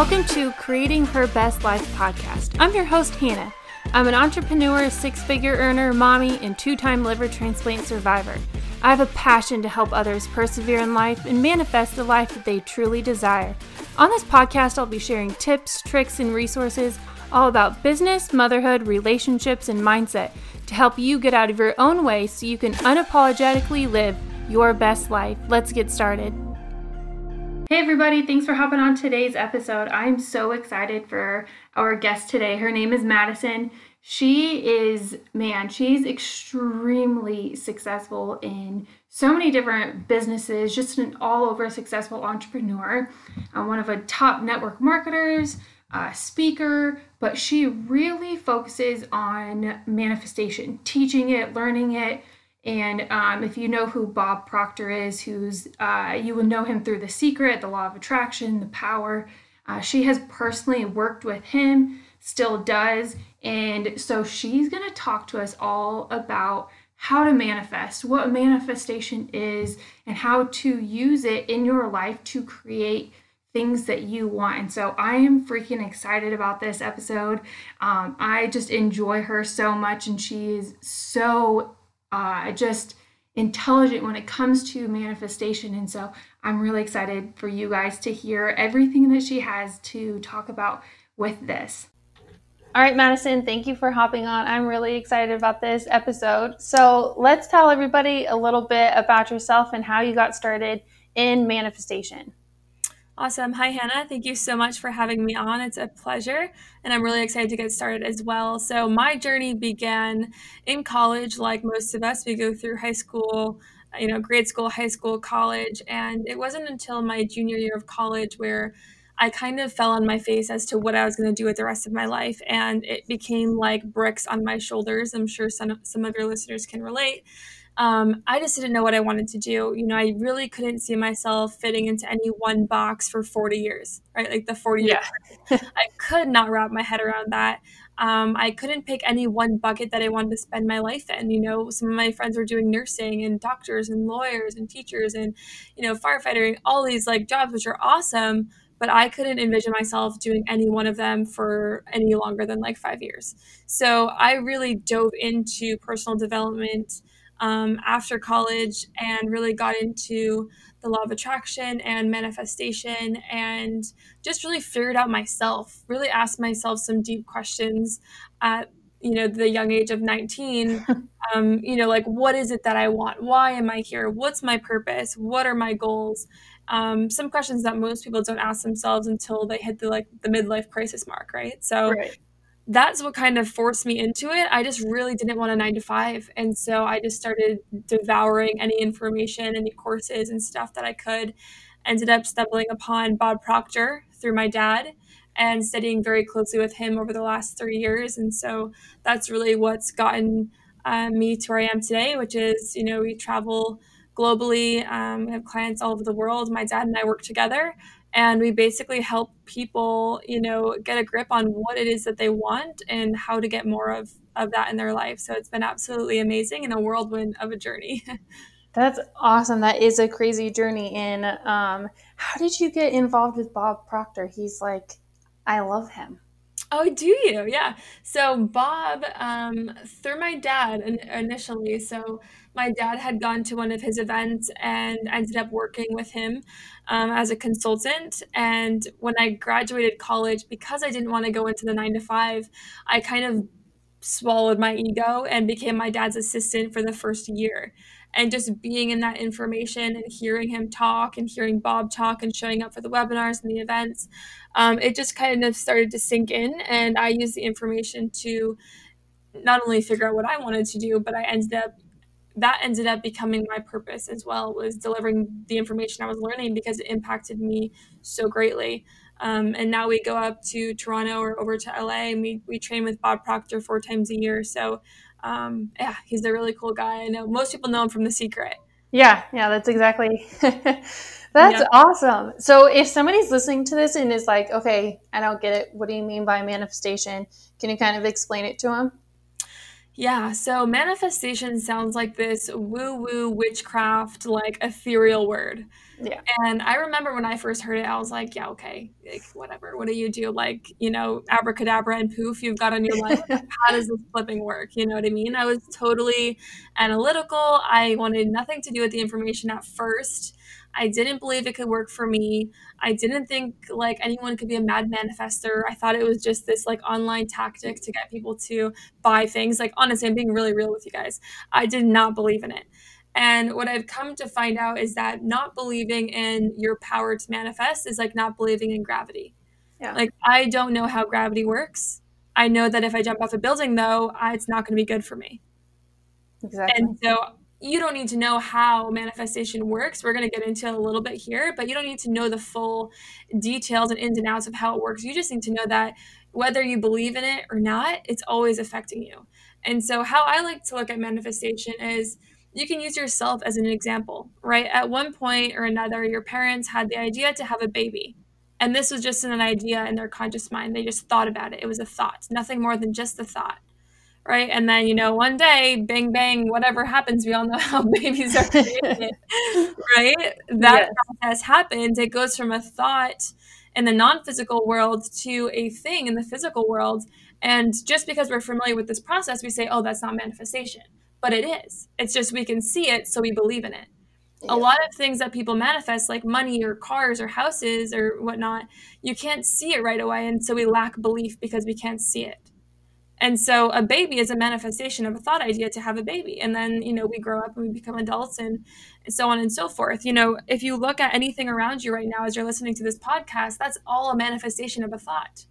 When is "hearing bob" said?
251.28-251.90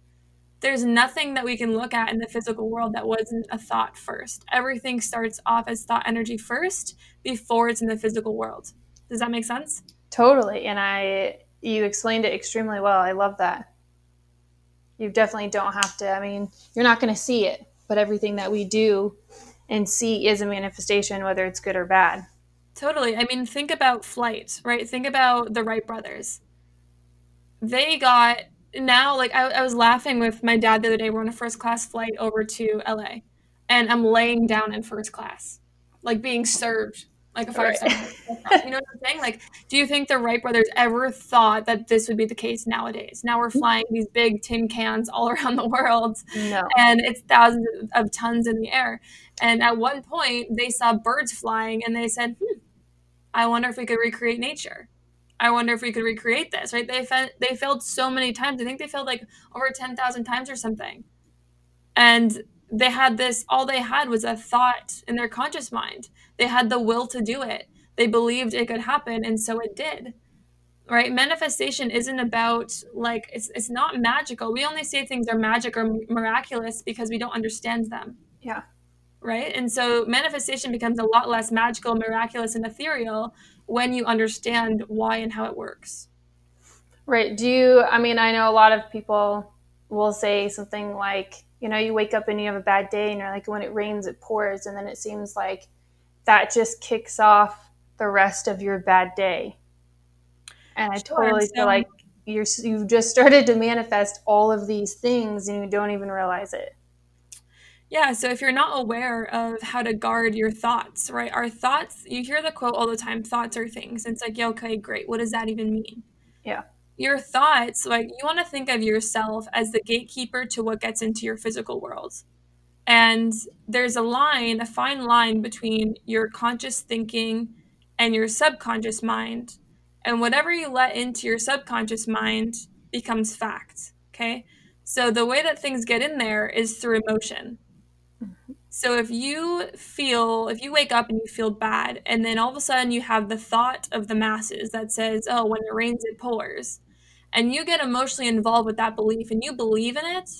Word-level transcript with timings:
There's 0.60 0.84
nothing 0.84 1.34
that 1.34 1.44
we 1.44 1.56
can 1.56 1.74
look 1.74 1.94
at 1.94 2.12
in 2.12 2.18
the 2.18 2.26
physical 2.26 2.68
world 2.68 2.92
that 2.94 3.06
wasn't 3.06 3.46
a 3.50 3.58
thought 3.58 3.96
first. 3.96 4.44
Everything 4.52 5.00
starts 5.00 5.40
off 5.46 5.64
as 5.68 5.84
thought 5.84 6.06
energy 6.06 6.36
first 6.36 6.96
before 7.22 7.68
it's 7.68 7.80
in 7.80 7.88
the 7.88 7.96
physical 7.96 8.36
world. 8.36 8.72
Does 9.08 9.20
that 9.20 9.30
make 9.30 9.44
sense? 9.44 9.82
Totally. 10.10 10.66
And 10.66 10.78
I, 10.78 11.38
you 11.62 11.84
explained 11.84 12.24
it 12.24 12.34
extremely 12.34 12.80
well. 12.80 13.00
I 13.00 13.12
love 13.12 13.38
that 13.38 13.70
you 15.00 15.08
definitely 15.08 15.48
don't 15.48 15.72
have 15.72 15.96
to. 15.96 16.10
I 16.10 16.20
mean, 16.20 16.50
you're 16.74 16.84
not 16.84 17.00
going 17.00 17.12
to 17.12 17.18
see 17.18 17.46
it, 17.46 17.66
but 17.88 17.96
everything 17.96 18.36
that 18.36 18.52
we 18.52 18.64
do 18.64 19.16
and 19.68 19.88
see 19.88 20.28
is 20.28 20.42
a 20.42 20.46
manifestation, 20.46 21.24
whether 21.24 21.46
it's 21.46 21.58
good 21.58 21.74
or 21.74 21.86
bad. 21.86 22.26
Totally. 22.74 23.16
I 23.16 23.24
mean, 23.24 23.46
think 23.46 23.70
about 23.70 24.04
flight, 24.04 24.60
right? 24.62 24.88
Think 24.88 25.06
about 25.06 25.54
the 25.54 25.64
Wright 25.64 25.86
brothers. 25.86 26.40
They 27.62 27.96
got 27.96 28.42
now, 28.74 29.16
like, 29.16 29.34
I, 29.34 29.50
I 29.50 29.62
was 29.62 29.74
laughing 29.74 30.18
with 30.18 30.42
my 30.42 30.56
dad 30.56 30.82
the 30.82 30.88
other 30.88 30.96
day. 30.96 31.10
We're 31.10 31.20
on 31.20 31.28
a 31.28 31.32
first 31.32 31.58
class 31.58 31.86
flight 31.86 32.12
over 32.18 32.44
to 32.44 32.82
LA, 32.86 33.20
and 33.68 33.90
I'm 33.90 34.04
laying 34.04 34.46
down 34.46 34.72
in 34.72 34.82
first 34.82 35.12
class, 35.12 35.60
like 36.02 36.22
being 36.22 36.44
served 36.44 37.06
like 37.34 37.48
a 37.48 37.52
five 37.52 37.76
star. 37.76 37.88
Right. 37.88 38.64
you 38.64 38.70
know 38.70 38.78
what 38.78 38.84
I'm 38.92 39.00
saying? 39.04 39.18
Like, 39.18 39.40
do 39.68 39.76
you 39.76 39.86
think 39.86 40.08
the 40.08 40.18
Wright 40.18 40.42
brothers 40.42 40.68
ever 40.76 41.10
thought 41.10 41.66
that 41.66 41.88
this 41.88 42.08
would 42.08 42.16
be 42.16 42.24
the 42.24 42.34
case 42.34 42.66
nowadays? 42.66 43.22
Now 43.24 43.38
we're 43.38 43.48
mm-hmm. 43.48 43.58
flying 43.58 43.84
these 43.90 44.08
big 44.08 44.42
tin 44.42 44.68
cans 44.68 45.08
all 45.08 45.28
around 45.30 45.56
the 45.56 45.66
world, 45.66 46.18
no. 46.34 46.62
and 46.76 47.00
it's 47.00 47.20
thousands 47.22 47.90
of 47.94 48.10
tons 48.10 48.46
in 48.46 48.60
the 48.60 48.70
air. 48.70 49.00
And 49.40 49.62
at 49.62 49.76
one 49.76 50.02
point, 50.02 50.56
they 50.56 50.70
saw 50.70 50.94
birds 50.94 51.32
flying, 51.32 51.82
and 51.84 51.94
they 51.94 52.08
said, 52.08 52.36
"Hmm, 52.40 52.58
I 53.32 53.46
wonder 53.46 53.68
if 53.68 53.76
we 53.76 53.86
could 53.86 53.98
recreate 53.98 54.38
nature." 54.38 54.88
I 55.40 55.50
wonder 55.50 55.72
if 55.72 55.82
we 55.82 55.92
could 55.92 56.04
recreate 56.04 56.50
this, 56.50 56.72
right? 56.72 56.86
They 56.86 57.04
fa- 57.04 57.30
they 57.38 57.56
failed 57.56 57.82
so 57.82 58.10
many 58.10 58.32
times. 58.32 58.60
I 58.60 58.64
think 58.64 58.78
they 58.78 58.86
failed 58.86 59.06
like 59.06 59.26
over 59.54 59.70
10,000 59.74 60.24
times 60.24 60.50
or 60.50 60.56
something. 60.56 61.04
And 61.96 62.44
they 62.70 62.90
had 62.90 63.16
this 63.16 63.44
all 63.48 63.66
they 63.66 63.80
had 63.80 64.08
was 64.08 64.22
a 64.22 64.36
thought 64.36 65.02
in 65.08 65.16
their 65.16 65.28
conscious 65.28 65.72
mind. 65.72 66.08
They 66.38 66.46
had 66.46 66.70
the 66.70 66.78
will 66.78 67.06
to 67.08 67.20
do 67.20 67.42
it. 67.42 67.68
They 67.96 68.06
believed 68.06 68.54
it 68.54 68.68
could 68.68 68.82
happen 68.82 69.24
and 69.24 69.40
so 69.40 69.58
it 69.58 69.74
did 69.74 70.14
right? 70.90 71.12
Manifestation 71.12 71.90
isn't 71.90 72.18
about 72.18 72.74
like 72.92 73.30
it's, 73.32 73.50
it's 73.54 73.70
not 73.70 73.98
magical. 74.00 74.52
We 74.52 74.64
only 74.64 74.84
say 74.84 75.06
things 75.06 75.28
are 75.28 75.38
magic 75.38 75.76
or 75.76 75.98
miraculous 76.08 76.82
because 76.82 77.08
we 77.08 77.18
don't 77.18 77.32
understand 77.32 77.90
them. 77.90 78.18
Yeah. 78.42 78.62
Right? 79.22 79.54
And 79.54 79.70
so 79.70 80.04
manifestation 80.06 80.72
becomes 80.72 80.98
a 80.98 81.04
lot 81.04 81.28
less 81.28 81.52
magical 81.52 81.94
miraculous 81.94 82.54
and 82.56 82.66
ethereal 82.66 83.34
when 83.70 83.92
you 83.92 84.04
understand 84.04 84.82
why 84.88 85.16
and 85.18 85.32
how 85.32 85.44
it 85.44 85.56
works 85.56 86.08
right 87.06 87.36
do 87.36 87.48
you 87.48 87.82
i 87.82 87.98
mean 87.98 88.18
i 88.18 88.32
know 88.32 88.50
a 88.50 88.52
lot 88.52 88.72
of 88.72 88.90
people 88.90 89.52
will 89.88 90.12
say 90.12 90.48
something 90.48 90.94
like 90.94 91.44
you 91.60 91.68
know, 91.68 91.76
you 91.76 91.92
wake 91.92 92.14
up 92.14 92.28
and 92.28 92.40
you 92.40 92.46
have 92.46 92.56
a 92.56 92.60
bad 92.60 92.88
day 92.90 93.10
and 93.10 93.20
you're 93.20 93.30
like, 93.30 93.46
when 93.46 93.62
it 93.62 93.72
rains, 93.72 94.06
it 94.06 94.20
pours. 94.20 94.66
And 94.66 94.76
then 94.76 94.86
it 94.86 94.96
seems 94.96 95.36
like 95.36 95.68
that 96.24 96.52
just 96.52 96.80
kicks 96.80 97.20
off 97.20 97.70
the 97.98 98.08
rest 98.08 98.48
of 98.48 98.62
your 98.62 98.78
bad 98.78 99.12
day. 99.14 99.56
And 100.76 100.92
I 100.92 100.96
sure, 100.96 101.24
totally 101.24 101.46
so- 101.46 101.52
feel 101.54 101.66
like 101.66 101.86
you're, 102.24 102.46
you've 102.62 102.86
just 102.86 103.10
started 103.10 103.46
to 103.46 103.56
manifest 103.56 104.20
all 104.24 104.50
of 104.50 104.66
these 104.66 104.94
things 104.94 105.48
and 105.48 105.62
you 105.62 105.70
don't 105.70 105.90
even 105.90 106.10
realize 106.10 106.54
it. 106.54 106.74
Yeah, 107.90 108.12
so 108.12 108.30
if 108.30 108.40
you're 108.40 108.52
not 108.52 108.80
aware 108.80 109.24
of 109.34 109.60
how 109.62 109.82
to 109.82 109.92
guard 109.92 110.34
your 110.34 110.52
thoughts, 110.52 111.10
right? 111.10 111.32
Our 111.32 111.50
thoughts, 111.50 112.04
you 112.06 112.22
hear 112.22 112.40
the 112.40 112.52
quote 112.52 112.74
all 112.74 112.86
the 112.86 112.96
time 112.96 113.22
thoughts 113.24 113.56
are 113.56 113.68
things. 113.68 114.04
And 114.04 114.14
it's 114.14 114.22
like, 114.22 114.38
yeah, 114.38 114.48
okay, 114.48 114.76
great. 114.76 115.08
What 115.08 115.18
does 115.18 115.32
that 115.32 115.48
even 115.48 115.72
mean? 115.72 116.04
Yeah 116.44 116.62
your 117.00 117.18
thoughts 117.18 117.86
like 117.86 118.08
you 118.08 118.24
want 118.24 118.38
to 118.38 118.44
think 118.44 118.68
of 118.68 118.82
yourself 118.82 119.46
as 119.54 119.72
the 119.72 119.80
gatekeeper 119.80 120.44
to 120.44 120.62
what 120.62 120.82
gets 120.82 121.00
into 121.00 121.22
your 121.22 121.36
physical 121.38 121.80
world 121.80 122.12
and 122.86 123.32
there's 123.66 123.96
a 123.96 124.02
line 124.02 124.60
a 124.60 124.66
fine 124.66 125.02
line 125.06 125.40
between 125.40 125.94
your 126.04 126.28
conscious 126.28 126.82
thinking 126.82 127.48
and 127.98 128.14
your 128.14 128.28
subconscious 128.28 129.02
mind 129.02 129.56
and 130.04 130.20
whatever 130.20 130.52
you 130.52 130.68
let 130.68 130.94
into 130.94 131.26
your 131.26 131.38
subconscious 131.38 132.06
mind 132.06 132.54
becomes 132.92 133.34
fact 133.34 133.92
okay 134.14 134.44
so 134.84 135.10
the 135.10 135.24
way 135.24 135.42
that 135.42 135.58
things 135.58 135.86
get 135.86 136.02
in 136.02 136.18
there 136.18 136.46
is 136.46 136.76
through 136.76 137.00
emotion 137.06 137.56
so 138.68 138.96
if 138.96 139.10
you 139.10 139.68
feel, 139.76 140.48
if 140.48 140.62
you 140.62 140.72
wake 140.72 140.92
up 140.92 141.08
and 141.08 141.18
you 141.18 141.26
feel 141.26 141.50
bad, 141.50 142.02
and 142.06 142.24
then 142.24 142.38
all 142.38 142.50
of 142.50 142.56
a 142.56 142.60
sudden 142.60 142.92
you 142.92 143.00
have 143.00 143.28
the 143.28 143.36
thought 143.36 143.88
of 143.92 144.08
the 144.08 144.14
masses 144.14 144.70
that 144.70 144.92
says, 144.92 145.26
oh, 145.30 145.46
when 145.46 145.62
it 145.62 145.74
rains, 145.74 146.04
it 146.04 146.18
pours, 146.18 146.80
and 147.32 147.52
you 147.52 147.64
get 147.64 147.80
emotionally 147.80 148.28
involved 148.28 148.66
with 148.66 148.76
that 148.76 148.96
belief 148.96 149.30
and 149.30 149.42
you 149.42 149.52
believe 149.52 149.96
in 149.96 150.04
it, 150.04 150.30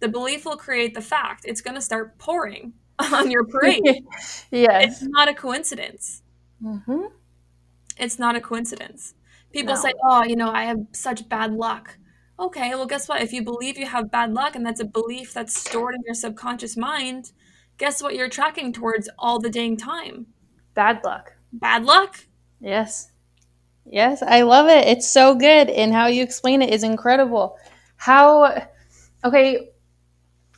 the 0.00 0.08
belief 0.08 0.44
will 0.44 0.56
create 0.56 0.94
the 0.94 1.00
fact. 1.00 1.44
It's 1.46 1.60
going 1.60 1.74
to 1.74 1.80
start 1.80 2.18
pouring 2.18 2.74
on 2.98 3.30
your 3.30 3.44
parade. 3.44 3.82
yes. 4.50 5.00
It's 5.00 5.02
not 5.02 5.28
a 5.28 5.34
coincidence. 5.34 6.22
Mm-hmm. 6.62 7.06
It's 7.98 8.18
not 8.18 8.36
a 8.36 8.40
coincidence. 8.40 9.14
People 9.52 9.74
no. 9.74 9.80
say, 9.80 9.92
oh, 10.02 10.24
you 10.24 10.36
know, 10.36 10.50
I 10.50 10.64
have 10.64 10.78
such 10.92 11.28
bad 11.28 11.52
luck. 11.52 11.96
Okay, 12.38 12.70
well, 12.74 12.86
guess 12.86 13.08
what? 13.08 13.22
If 13.22 13.32
you 13.32 13.42
believe 13.42 13.78
you 13.78 13.86
have 13.86 14.10
bad 14.10 14.32
luck 14.32 14.54
and 14.54 14.64
that's 14.64 14.80
a 14.80 14.84
belief 14.84 15.32
that's 15.32 15.58
stored 15.58 15.94
in 15.94 16.02
your 16.04 16.14
subconscious 16.14 16.76
mind, 16.76 17.32
guess 17.78 18.02
what 18.02 18.14
you're 18.14 18.28
tracking 18.28 18.72
towards 18.72 19.08
all 19.18 19.38
the 19.38 19.48
dang 19.48 19.76
time? 19.76 20.26
Bad 20.74 21.02
luck. 21.02 21.32
Bad 21.52 21.84
luck? 21.84 22.18
Yes. 22.60 23.10
Yes, 23.86 24.22
I 24.22 24.42
love 24.42 24.68
it. 24.68 24.86
It's 24.86 25.08
so 25.08 25.34
good. 25.34 25.70
And 25.70 25.94
how 25.94 26.08
you 26.08 26.22
explain 26.22 26.60
it 26.60 26.74
is 26.74 26.82
incredible. 26.82 27.56
How, 27.96 28.66
okay, 29.24 29.70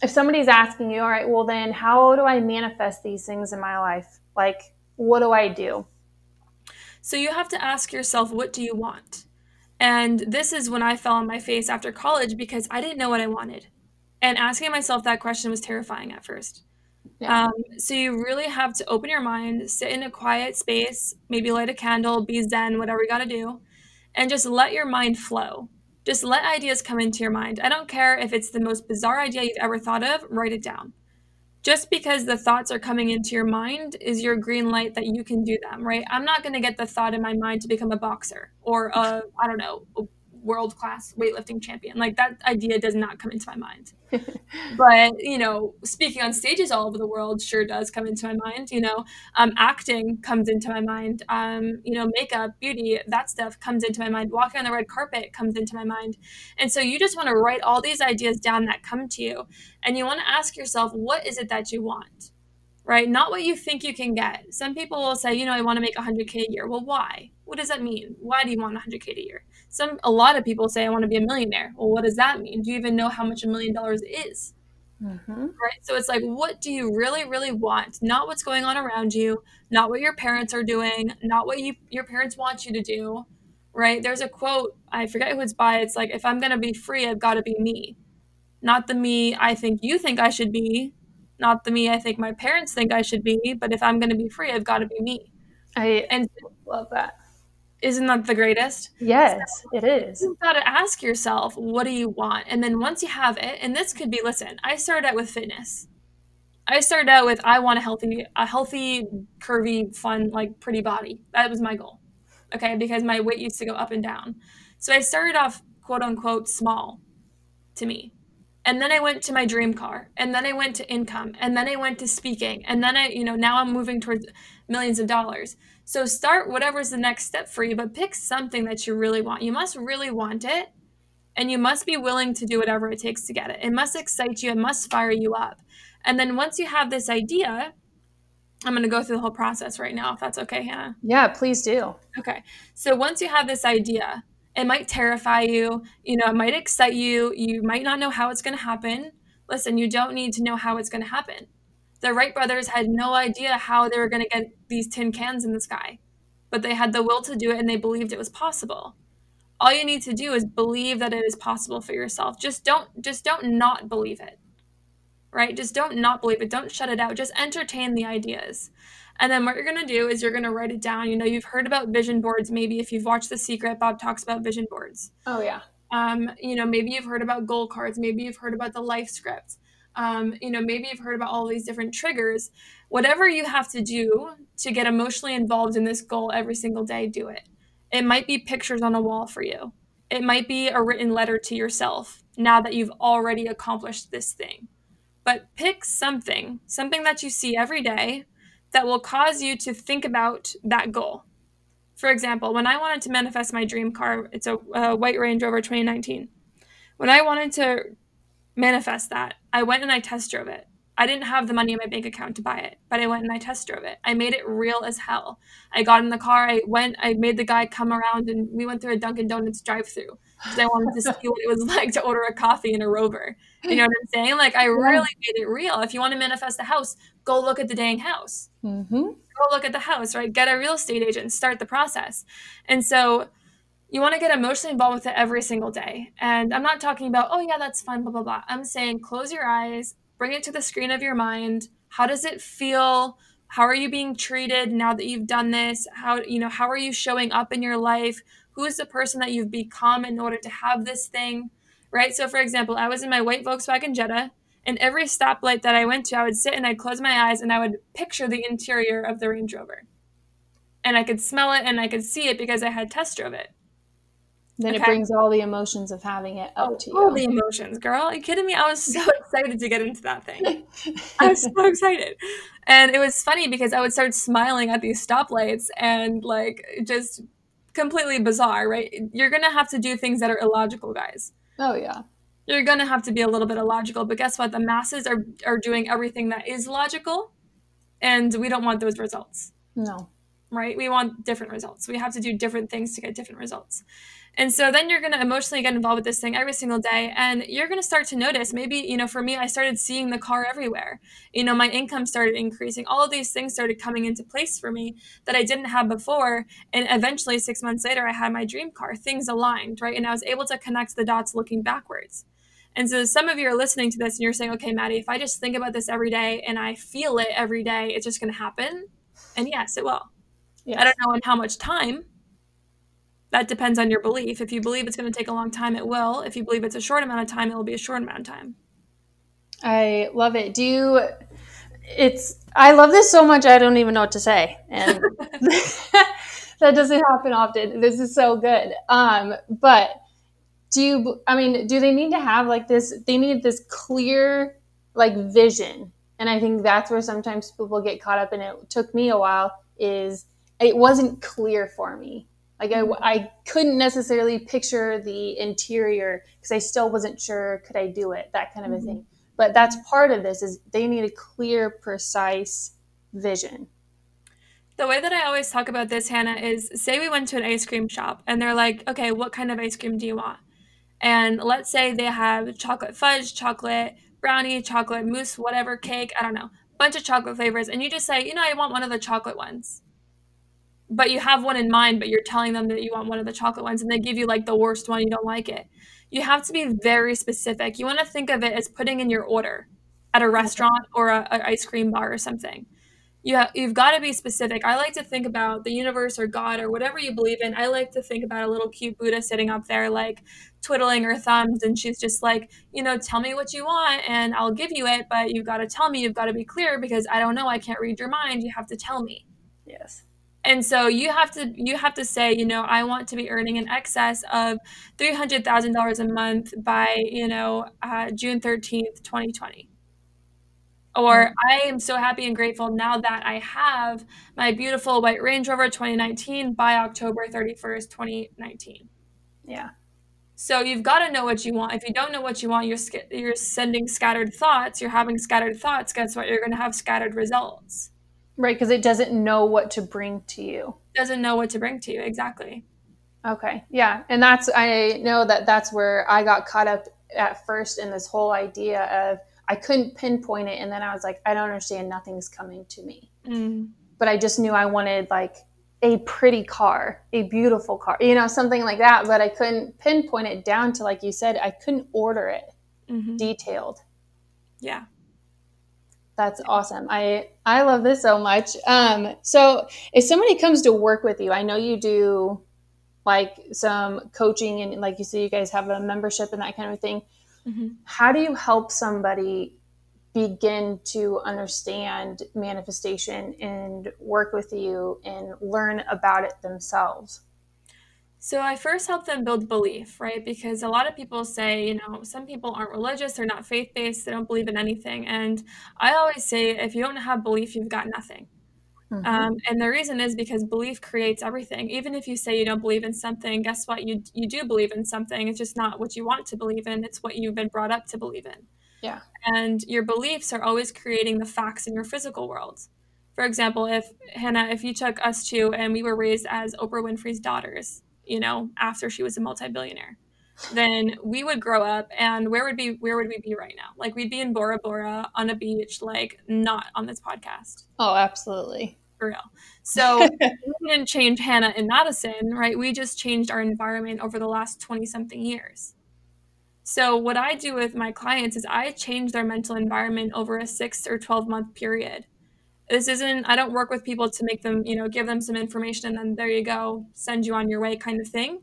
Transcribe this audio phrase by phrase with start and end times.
[0.02, 3.60] if somebody's asking you, all right, well, then how do I manifest these things in
[3.60, 4.18] my life?
[4.36, 4.62] Like,
[4.96, 5.86] what do I do?
[7.02, 9.26] So you have to ask yourself, what do you want?
[9.80, 13.10] And this is when I fell on my face after college because I didn't know
[13.10, 13.68] what I wanted.
[14.20, 16.64] And asking myself that question was terrifying at first.
[17.20, 17.44] Yeah.
[17.44, 21.50] Um, so you really have to open your mind, sit in a quiet space, maybe
[21.50, 23.60] light a candle, be zen, whatever you got to do,
[24.14, 25.68] and just let your mind flow.
[26.04, 27.60] Just let ideas come into your mind.
[27.60, 30.62] I don't care if it's the most bizarre idea you've ever thought of, write it
[30.62, 30.92] down.
[31.62, 35.24] Just because the thoughts are coming into your mind is your green light that you
[35.24, 36.04] can do them, right?
[36.10, 38.88] I'm not going to get the thought in my mind to become a boxer or
[38.88, 39.86] a, I don't know,
[40.48, 41.98] world class weightlifting champion.
[41.98, 43.92] Like that idea does not come into my mind.
[44.78, 48.34] but you know, speaking on stages all over the world sure does come into my
[48.34, 48.70] mind.
[48.70, 49.04] You know,
[49.36, 51.22] um, acting comes into my mind.
[51.28, 54.30] Um, you know, makeup, beauty, that stuff comes into my mind.
[54.30, 56.16] Walking on the red carpet comes into my mind.
[56.56, 59.46] And so you just want to write all these ideas down that come to you,
[59.84, 62.30] and you want to ask yourself, what is it that you want?
[62.88, 63.08] right?
[63.08, 64.46] Not what you think you can get.
[64.54, 66.66] Some people will say, you know, I want to make 100K a year.
[66.66, 67.32] Well, why?
[67.44, 68.16] What does that mean?
[68.18, 69.44] Why do you want 100K a year?
[69.68, 71.72] Some, a lot of people say, I want to be a millionaire.
[71.76, 72.62] Well, what does that mean?
[72.62, 74.54] Do you even know how much a million dollars is?
[75.02, 75.40] Mm-hmm.
[75.42, 75.78] Right.
[75.82, 77.98] So it's like, what do you really, really want?
[78.02, 81.74] Not what's going on around you, not what your parents are doing, not what you
[81.88, 83.24] your parents want you to do.
[83.72, 84.02] Right.
[84.02, 85.78] There's a quote, I forget who it's by.
[85.78, 87.96] It's like, if I'm going to be free, I've got to be me.
[88.60, 90.94] Not the me I think you think I should be,
[91.38, 94.10] not the me I think my parents think I should be, but if I'm going
[94.10, 95.30] to be free, I've got to be me.
[95.76, 96.28] I and
[96.66, 97.14] love that.
[97.80, 98.90] Isn't that the greatest?
[98.98, 100.20] Yes, so it is.
[100.20, 102.46] You've got to ask yourself, what do you want?
[102.48, 105.30] And then once you have it, and this could be, listen, I started out with
[105.30, 105.86] fitness.
[106.66, 109.06] I started out with I want a healthy, a healthy,
[109.38, 111.22] curvy, fun, like pretty body.
[111.32, 112.00] That was my goal.
[112.54, 114.34] Okay, because my weight used to go up and down.
[114.78, 117.00] So I started off quote unquote small
[117.76, 118.12] to me
[118.68, 121.56] and then I went to my dream car, and then I went to income, and
[121.56, 124.26] then I went to speaking, and then I, you know, now I'm moving towards
[124.68, 125.56] millions of dollars.
[125.86, 129.40] So start whatever's the next step for you, but pick something that you really want.
[129.40, 130.68] You must really want it,
[131.34, 133.60] and you must be willing to do whatever it takes to get it.
[133.62, 135.62] It must excite you, it must fire you up.
[136.04, 137.72] And then once you have this idea,
[138.66, 140.94] I'm going to go through the whole process right now, if that's okay, Hannah.
[141.02, 141.94] Yeah, please do.
[142.18, 142.42] Okay.
[142.74, 144.24] So once you have this idea,
[144.58, 147.32] it might terrify you, you know, it might excite you.
[147.36, 149.12] You might not know how it's going to happen.
[149.48, 151.46] Listen, you don't need to know how it's going to happen.
[152.00, 155.44] The Wright brothers had no idea how they were going to get these tin cans
[155.44, 156.00] in the sky,
[156.50, 158.96] but they had the will to do it and they believed it was possible.
[159.60, 162.38] All you need to do is believe that it is possible for yourself.
[162.38, 164.40] Just don't just don't not believe it.
[165.32, 165.56] Right?
[165.56, 166.50] Just don't not believe it.
[166.50, 167.14] Don't shut it out.
[167.14, 168.70] Just entertain the ideas.
[169.20, 171.10] And then what you're going to do is you're going to write it down.
[171.10, 172.50] You know, you've heard about vision boards.
[172.50, 175.12] Maybe if you've watched The Secret, Bob talks about vision boards.
[175.26, 175.60] Oh, yeah.
[175.90, 177.98] Um, you know, maybe you've heard about goal cards.
[177.98, 179.56] Maybe you've heard about the life script.
[179.96, 182.50] Um, you know, maybe you've heard about all these different triggers.
[182.88, 187.08] Whatever you have to do to get emotionally involved in this goal every single day,
[187.08, 187.42] do it.
[187.90, 189.72] It might be pictures on a wall for you.
[190.10, 194.68] It might be a written letter to yourself now that you've already accomplished this thing.
[195.28, 198.24] But pick something, something that you see every day
[198.70, 201.24] that will cause you to think about that goal.
[201.96, 205.42] For example, when I wanted to manifest my dream car, it's a, a white Range
[205.42, 206.30] Rover 2019.
[206.96, 207.96] When I wanted to
[208.56, 210.66] manifest that, I went and I test drove it.
[210.96, 213.24] I didn't have the money in my bank account to buy it, but I went
[213.24, 213.98] and I test drove it.
[214.02, 215.40] I made it real as hell.
[215.74, 218.64] I got in the car, I went, I made the guy come around, and we
[218.64, 221.92] went through a Dunkin' Donuts drive-through because I wanted to see what it was like
[221.92, 223.36] to order a coffee in a Rover.
[223.64, 224.36] You know what I'm saying?
[224.36, 225.80] Like I really made it real.
[225.80, 228.50] If you want to manifest a house, go look at the dang house.
[228.64, 229.02] Mm-hmm.
[229.02, 230.32] Go look at the house, right?
[230.32, 232.24] Get a real estate agent, start the process.
[232.66, 233.28] And so
[233.90, 236.12] you want to get emotionally involved with it every single day.
[236.20, 238.42] And I'm not talking about, oh yeah, that's fun, blah blah blah.
[238.48, 241.68] I'm saying close your eyes, bring it to the screen of your mind.
[241.88, 243.18] How does it feel?
[243.48, 245.86] How are you being treated now that you've done this?
[245.94, 248.22] How you know, how are you showing up in your life?
[248.58, 251.50] Who is the person that you've become in order to have this thing?
[251.92, 252.12] Right?
[252.12, 254.32] So for example, I was in my white Volkswagen Jetta
[254.66, 257.40] and every stoplight that I went to, I would sit and I'd close my eyes
[257.40, 259.84] and I would picture the interior of the Range Rover.
[260.82, 263.32] And I could smell it and I could see it because I had test drove
[263.32, 263.48] it.
[264.58, 264.82] Then okay.
[264.82, 266.98] it brings all the emotions of having it up oh, to you.
[266.98, 268.02] All the emotions, girl.
[268.02, 268.54] Are you kidding me?
[268.54, 270.64] I was so excited to get into that thing.
[271.20, 272.16] I was so excited.
[272.66, 277.22] And it was funny because I would start smiling at these stoplights and like just
[277.78, 278.92] completely bizarre, right?
[279.12, 281.32] You're going to have to do things that are illogical, guys.
[281.58, 282.02] Oh, yeah.
[282.46, 284.04] You're going to have to be a little bit illogical.
[284.04, 284.52] But guess what?
[284.52, 287.32] The masses are, are doing everything that is logical,
[288.00, 289.52] and we don't want those results.
[289.76, 290.08] No.
[290.50, 290.76] Right?
[290.76, 291.88] We want different results.
[291.88, 293.84] We have to do different things to get different results.
[294.38, 297.12] And so then you're going to emotionally get involved with this thing every single day.
[297.16, 300.10] And you're going to start to notice maybe, you know, for me, I started seeing
[300.10, 301.00] the car everywhere.
[301.32, 302.86] You know, my income started increasing.
[302.86, 306.46] All of these things started coming into place for me that I didn't have before.
[306.72, 308.94] And eventually, six months later, I had my dream car.
[308.94, 309.96] Things aligned, right?
[309.96, 312.24] And I was able to connect the dots looking backwards.
[312.76, 315.08] And so some of you are listening to this and you're saying, okay, Maddie, if
[315.08, 318.20] I just think about this every day and I feel it every day, it's just
[318.20, 318.86] going to happen.
[319.36, 320.12] And yes, it will.
[320.68, 320.80] Yes.
[320.80, 322.04] I don't know in how much time.
[323.30, 324.40] That depends on your belief.
[324.40, 326.20] If you believe it's going to take a long time, it will.
[326.20, 328.20] If you believe it's a short amount of time, it will be a short amount
[328.20, 328.54] of time.
[329.62, 330.54] I love it.
[330.54, 331.00] Do you
[331.82, 334.58] it's I love this so much I don't even know what to say.
[334.68, 334.98] And
[336.60, 337.80] that doesn't happen often.
[337.80, 338.72] This is so good.
[338.88, 339.90] Um, but
[340.70, 344.58] do you i mean do they need to have like this they need this clear
[344.94, 348.94] like vision and i think that's where sometimes people get caught up and it took
[348.94, 350.26] me a while is
[350.60, 352.28] it wasn't clear for me
[352.60, 357.86] like i, I couldn't necessarily picture the interior because i still wasn't sure could i
[357.86, 358.88] do it that kind of mm-hmm.
[358.88, 362.72] a thing but that's part of this is they need a clear precise
[363.12, 363.68] vision
[364.78, 367.42] the way that I always talk about this, Hannah, is say we went to an
[367.42, 370.38] ice cream shop and they're like, okay, what kind of ice cream do you want?
[371.00, 376.34] And let's say they have chocolate fudge, chocolate brownie, chocolate mousse, whatever cake, I don't
[376.34, 377.68] know, bunch of chocolate flavors.
[377.68, 379.82] And you just say, you know, I want one of the chocolate ones.
[380.90, 383.26] But you have one in mind, but you're telling them that you want one of
[383.26, 385.66] the chocolate ones and they give you like the worst one, you don't like it.
[386.10, 387.78] You have to be very specific.
[387.78, 389.68] You want to think of it as putting in your order
[390.14, 392.64] at a restaurant or a, a ice cream bar or something
[393.22, 394.64] you you've got to be specific.
[394.64, 397.54] I like to think about the universe or God or whatever you believe in.
[397.54, 400.22] I like to think about a little cute Buddha sitting up there, like
[400.62, 404.34] twiddling her thumbs, and she's just like, you know, tell me what you want and
[404.34, 406.00] I'll give you it, but you've got to tell me.
[406.00, 407.48] You've got to be clear because I don't know.
[407.48, 408.42] I can't read your mind.
[408.42, 409.26] You have to tell me.
[409.66, 410.04] Yes.
[410.44, 413.28] And so you have to you have to say, you know, I want to be
[413.30, 414.58] earning in excess of
[414.96, 419.68] three hundred thousand dollars a month by you know uh, June thirteenth, twenty twenty
[420.98, 421.32] or mm.
[421.48, 424.04] I am so happy and grateful now that I have
[424.36, 428.88] my beautiful white Range Rover 2019 by October 31st, 2019.
[429.46, 429.70] Yeah.
[430.34, 431.72] So you've got to know what you want.
[431.72, 432.78] If you don't know what you want, you're
[433.10, 434.80] you're sending scattered thoughts.
[434.80, 435.92] You're having scattered thoughts.
[435.92, 436.28] Guess what?
[436.28, 437.90] You're going to have scattered results.
[438.38, 440.76] Right, because it doesn't know what to bring to you.
[440.94, 442.64] Doesn't know what to bring to you exactly.
[443.26, 443.64] Okay.
[443.68, 447.90] Yeah, and that's I know that that's where I got caught up at first in
[447.90, 450.60] this whole idea of I couldn't pinpoint it.
[450.60, 451.88] And then I was like, I don't understand.
[451.88, 453.10] Nothing's coming to me.
[453.26, 453.70] Mm.
[453.98, 455.36] But I just knew I wanted like
[455.82, 459.06] a pretty car, a beautiful car, you know, something like that.
[459.06, 462.44] But I couldn't pinpoint it down to, like you said, I couldn't order it
[462.90, 463.16] mm-hmm.
[463.16, 463.78] detailed.
[464.60, 464.84] Yeah.
[466.18, 466.88] That's awesome.
[466.90, 468.56] I I love this so much.
[468.66, 472.42] Um, so if somebody comes to work with you, I know you do
[473.06, 476.72] like some coaching and like you say, you guys have a membership and that kind
[476.72, 477.02] of thing.
[477.46, 477.68] Mm-hmm.
[477.84, 479.54] How do you help somebody
[480.12, 487.20] begin to understand manifestation and work with you and learn about it themselves?
[488.20, 490.24] So I first help them build belief, right?
[490.24, 493.70] Because a lot of people say, you know, some people aren't religious, they're not faith
[493.74, 495.06] based, they don't believe in anything.
[495.06, 495.42] And
[495.78, 498.26] I always say, if you don't have belief, you've got nothing.
[498.92, 499.06] Mm-hmm.
[499.06, 501.68] Um, and the reason is because belief creates everything.
[501.70, 503.86] Even if you say you don't believe in something, guess what?
[503.86, 505.28] You you do believe in something.
[505.28, 506.84] It's just not what you want to believe in.
[506.84, 508.46] It's what you've been brought up to believe in.
[508.82, 509.00] Yeah.
[509.26, 512.60] And your beliefs are always creating the facts in your physical world.
[513.14, 516.82] For example, if Hannah, if you took us two and we were raised as Oprah
[516.82, 519.96] Winfrey's daughters, you know, after she was a multi-billionaire,
[520.52, 523.70] then we would grow up and where would be where would we be right now?
[523.76, 527.64] Like we'd be in Bora Bora on a beach, like not on this podcast.
[527.78, 528.78] Oh, absolutely.
[528.98, 529.16] For real.
[529.62, 532.58] So we didn't change Hannah and Madison, right?
[532.58, 535.74] We just changed our environment over the last 20 something years.
[536.62, 540.46] So what I do with my clients is I change their mental environment over a
[540.46, 542.06] six or 12 month period.
[542.68, 545.36] This isn't, I don't work with people to make them, you know, give them some
[545.36, 548.40] information and then there you go, send you on your way kind of thing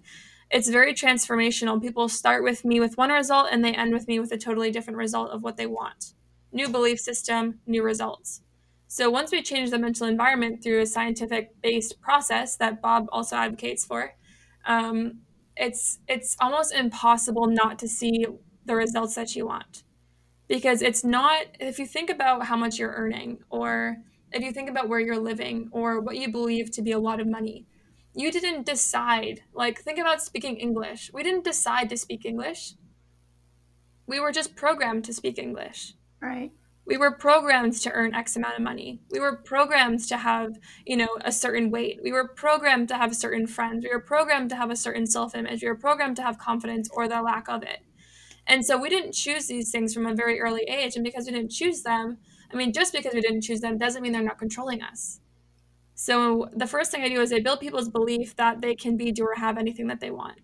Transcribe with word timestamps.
it's 0.52 0.70
very 0.70 0.94
transformational. 0.94 1.82
People 1.82 2.08
start 2.08 2.44
with 2.44 2.64
me 2.66 2.80
with 2.80 2.98
one 2.98 3.10
result 3.10 3.48
and 3.52 3.64
they 3.64 3.74
end 3.74 3.94
with 3.94 4.08
me 4.08 4.20
with 4.20 4.32
a 4.32 4.38
totally 4.38 4.72
different 4.72 4.98
result 4.98 5.32
of 5.32 5.44
what 5.44 5.58
they 5.58 5.66
want. 5.66 6.14
New 6.52 6.70
belief 6.70 7.00
system, 7.00 7.60
new 7.66 7.84
results. 7.84 8.42
So 8.88 9.10
once 9.10 9.32
we 9.32 9.42
change 9.42 9.72
the 9.72 9.80
mental 9.80 10.08
environment 10.08 10.64
through 10.64 10.82
a 10.82 10.86
scientific 10.86 11.60
based 11.62 12.00
process 12.00 12.56
that 12.58 12.82
Bob 12.82 13.08
also 13.12 13.36
advocates 13.36 13.84
for, 13.84 14.16
um, 14.66 15.20
it's 15.58 16.00
it's 16.08 16.36
almost 16.40 16.74
impossible 16.74 17.48
not 17.48 17.80
to 17.80 17.88
see 17.88 18.26
the 18.66 18.76
results 18.76 19.16
that 19.16 19.36
you 19.36 19.46
want 19.46 19.84
because 20.48 20.82
it's 20.82 21.04
not 21.04 21.46
if 21.60 21.80
you 21.80 21.86
think 21.86 22.10
about 22.10 22.46
how 22.46 22.58
much 22.58 22.78
you're 22.78 22.92
earning 22.92 23.38
or 23.50 23.98
if 24.36 24.44
you 24.44 24.52
think 24.52 24.70
about 24.70 24.88
where 24.88 25.00
you're 25.00 25.18
living 25.18 25.70
or 25.72 26.00
what 26.00 26.18
you 26.18 26.32
believe 26.32 26.70
to 26.72 26.84
be 26.84 26.92
a 26.92 27.00
lot 27.00 27.20
of 27.20 27.28
money 27.28 27.66
you 28.16 28.32
didn't 28.32 28.66
decide. 28.66 29.42
Like, 29.54 29.82
think 29.82 30.00
about 30.00 30.22
speaking 30.22 30.56
English. 30.56 31.12
We 31.14 31.22
didn't 31.22 31.44
decide 31.44 31.90
to 31.90 31.98
speak 31.98 32.26
English. 32.26 32.76
We 34.08 34.20
were 34.20 34.32
just 34.32 34.56
programmed 34.56 35.04
to 35.06 35.14
speak 35.14 35.38
English. 35.38 35.94
Right. 36.22 36.52
we 36.88 36.98
were 36.98 37.12
programmed 37.12 37.74
to 37.74 37.92
earn 37.92 38.16
x 38.16 38.36
amount 38.36 38.56
of 38.56 38.62
money 38.62 39.00
we 39.12 39.20
were 39.20 39.36
programmed 39.36 40.00
to 40.08 40.18
have 40.18 40.58
you 40.86 40.98
know 40.98 41.10
a 41.22 41.32
certain 41.32 41.70
weight 41.70 42.00
we 42.02 42.12
were 42.12 42.28
programmed 42.28 42.88
to 42.88 42.98
have 42.98 43.16
certain 43.16 43.46
friends 43.46 43.84
we 43.84 43.92
were 43.94 44.00
programmed 44.00 44.50
to 44.50 44.56
have 44.56 44.72
a 44.72 44.76
certain 44.76 45.06
self-image 45.06 45.62
we 45.62 45.68
were 45.68 45.76
programmed 45.76 46.16
to 46.16 46.24
have 46.24 46.40
confidence 46.40 46.90
or 46.94 47.08
the 47.08 47.22
lack 47.22 47.48
of 47.48 47.62
it 47.62 47.82
and 48.48 48.66
so 48.66 48.76
we 48.78 48.90
didn't 48.90 49.12
choose 49.12 49.46
these 49.48 49.70
things 49.72 49.94
from 49.94 50.08
a 50.08 50.16
very 50.16 50.40
early 50.40 50.64
age 50.64 50.96
and 50.96 51.04
because 51.04 51.26
we 51.28 51.34
didn't 51.34 51.52
choose 51.52 51.84
them 51.84 52.18
i 52.52 52.56
mean 52.56 52.74
just 52.74 52.94
because 52.94 53.14
we 53.14 53.22
didn't 53.22 53.42
choose 53.42 53.62
them 53.62 53.78
doesn't 53.78 54.02
mean 54.02 54.12
they're 54.12 54.22
not 54.22 54.38
controlling 54.38 54.82
us. 54.82 55.20
So 55.98 56.50
the 56.54 56.68
first 56.68 56.92
thing 56.92 57.04
i 57.04 57.10
do 57.10 57.22
is 57.22 57.32
i 57.32 57.40
build 57.40 57.60
people's 57.60 57.90
belief 57.90 58.36
that 58.36 58.62
they 58.62 58.76
can 58.76 58.98
be 58.98 59.12
do 59.12 59.24
or 59.26 59.36
have 59.36 59.58
anything 59.58 59.88
that 59.88 60.00
they 60.00 60.12
want. 60.12 60.40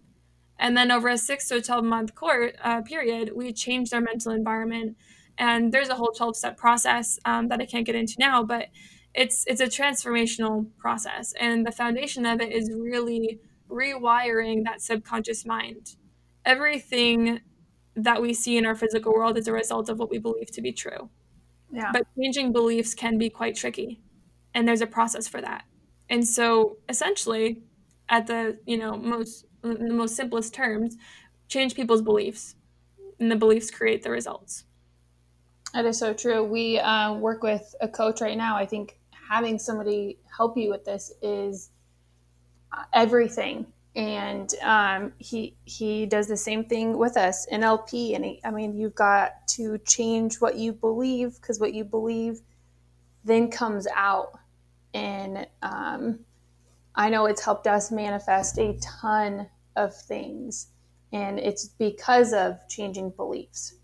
And 0.60 0.78
then 0.78 0.92
over 0.92 1.10
a 1.10 1.18
six 1.18 1.48
to 1.50 1.62
12 1.62 1.84
month 1.84 2.16
court 2.16 2.56
uh, 2.64 2.82
period 2.82 3.32
we 3.36 3.52
change 3.54 3.90
their 3.90 4.02
mental 4.02 4.32
environment. 4.32 4.98
And 5.38 5.72
there's 5.72 5.90
a 5.90 5.96
whole 5.96 6.12
12 6.12 6.36
step 6.36 6.58
process 6.58 7.20
um, 7.26 7.48
that 7.50 7.60
i 7.62 7.66
can't 7.66 7.86
get 7.86 7.96
into 7.96 8.16
now 8.20 8.44
but 8.44 8.68
it's 9.14 9.44
it's 9.48 9.62
a 9.62 9.68
transformational 9.68 10.68
process. 10.78 11.34
And 11.40 11.66
the 11.66 11.72
foundation 11.72 12.26
of 12.26 12.42
it 12.42 12.52
is 12.52 12.72
really 12.74 13.40
rewiring 13.70 14.64
that 14.66 14.82
subconscious 14.82 15.46
mind. 15.46 15.96
Everything 16.46 17.42
that 17.96 18.22
we 18.22 18.34
see 18.34 18.58
in 18.58 18.66
our 18.66 18.76
physical 18.76 19.14
world 19.14 19.38
is 19.38 19.48
a 19.48 19.54
result 19.54 19.90
of 19.90 20.00
what 20.00 20.10
we 20.10 20.18
believe 20.18 20.52
to 20.52 20.62
be 20.62 20.72
true 20.72 21.10
Yeah. 21.72 21.92
but 21.94 22.06
changing 22.20 22.52
beliefs 22.52 22.94
can 22.94 23.18
be 23.18 23.30
quite 23.30 23.56
tricky 23.56 24.02
and 24.54 24.68
there's 24.68 24.82
a 24.82 24.88
process 24.88 25.28
for 25.28 25.42
that 25.42 25.64
and 26.10 26.28
so 26.28 26.78
essentially 26.90 27.62
at 28.10 28.28
the 28.28 28.58
you 28.66 28.78
know 28.78 28.98
most 28.98 29.46
the 29.62 29.94
most 29.94 30.16
simplest 30.16 30.54
terms 30.54 30.98
change 31.48 31.76
people's 31.76 32.02
beliefs 32.02 32.56
and 33.20 33.32
the 33.32 33.36
beliefs 33.36 33.72
create 33.72 34.04
the 34.04 34.10
results 34.12 34.66
That 35.74 35.86
is 35.86 35.98
so 35.98 36.14
true. 36.14 36.44
We 36.44 36.80
uh, 36.80 37.14
work 37.14 37.44
with 37.44 37.76
a 37.80 37.88
coach 37.88 38.20
right 38.22 38.38
now. 38.38 38.58
I 38.58 38.66
think 38.66 38.98
having 39.30 39.58
somebody 39.58 40.18
help 40.36 40.58
you 40.58 40.70
with 40.70 40.84
this 40.84 41.14
is 41.22 41.70
uh, 42.74 42.84
everything. 42.94 43.66
And 43.96 44.54
um, 44.62 45.14
he 45.18 45.58
he 45.66 46.06
does 46.06 46.28
the 46.28 46.38
same 46.38 46.64
thing 46.66 46.98
with 46.98 47.18
us 47.18 47.46
NLP. 47.52 48.16
And 48.16 48.24
he, 48.24 48.42
I 48.44 48.52
mean, 48.52 48.78
you've 48.78 48.96
got 48.96 49.48
to 49.50 49.78
change 49.80 50.40
what 50.40 50.56
you 50.56 50.72
believe 50.72 51.36
because 51.36 51.60
what 51.60 51.74
you 51.74 51.84
believe 51.84 52.40
then 53.26 53.50
comes 53.50 53.88
out. 53.94 54.40
And 54.94 55.48
um, 55.62 56.20
I 56.96 57.10
know 57.10 57.26
it's 57.26 57.44
helped 57.44 57.68
us 57.68 57.92
manifest 57.92 58.58
a 58.58 58.78
ton 58.82 59.48
of 59.76 59.96
things, 59.96 60.68
and 61.14 61.40
it's 61.40 61.68
because 61.68 62.34
of 62.34 62.58
changing 62.70 63.12
beliefs. 63.12 63.76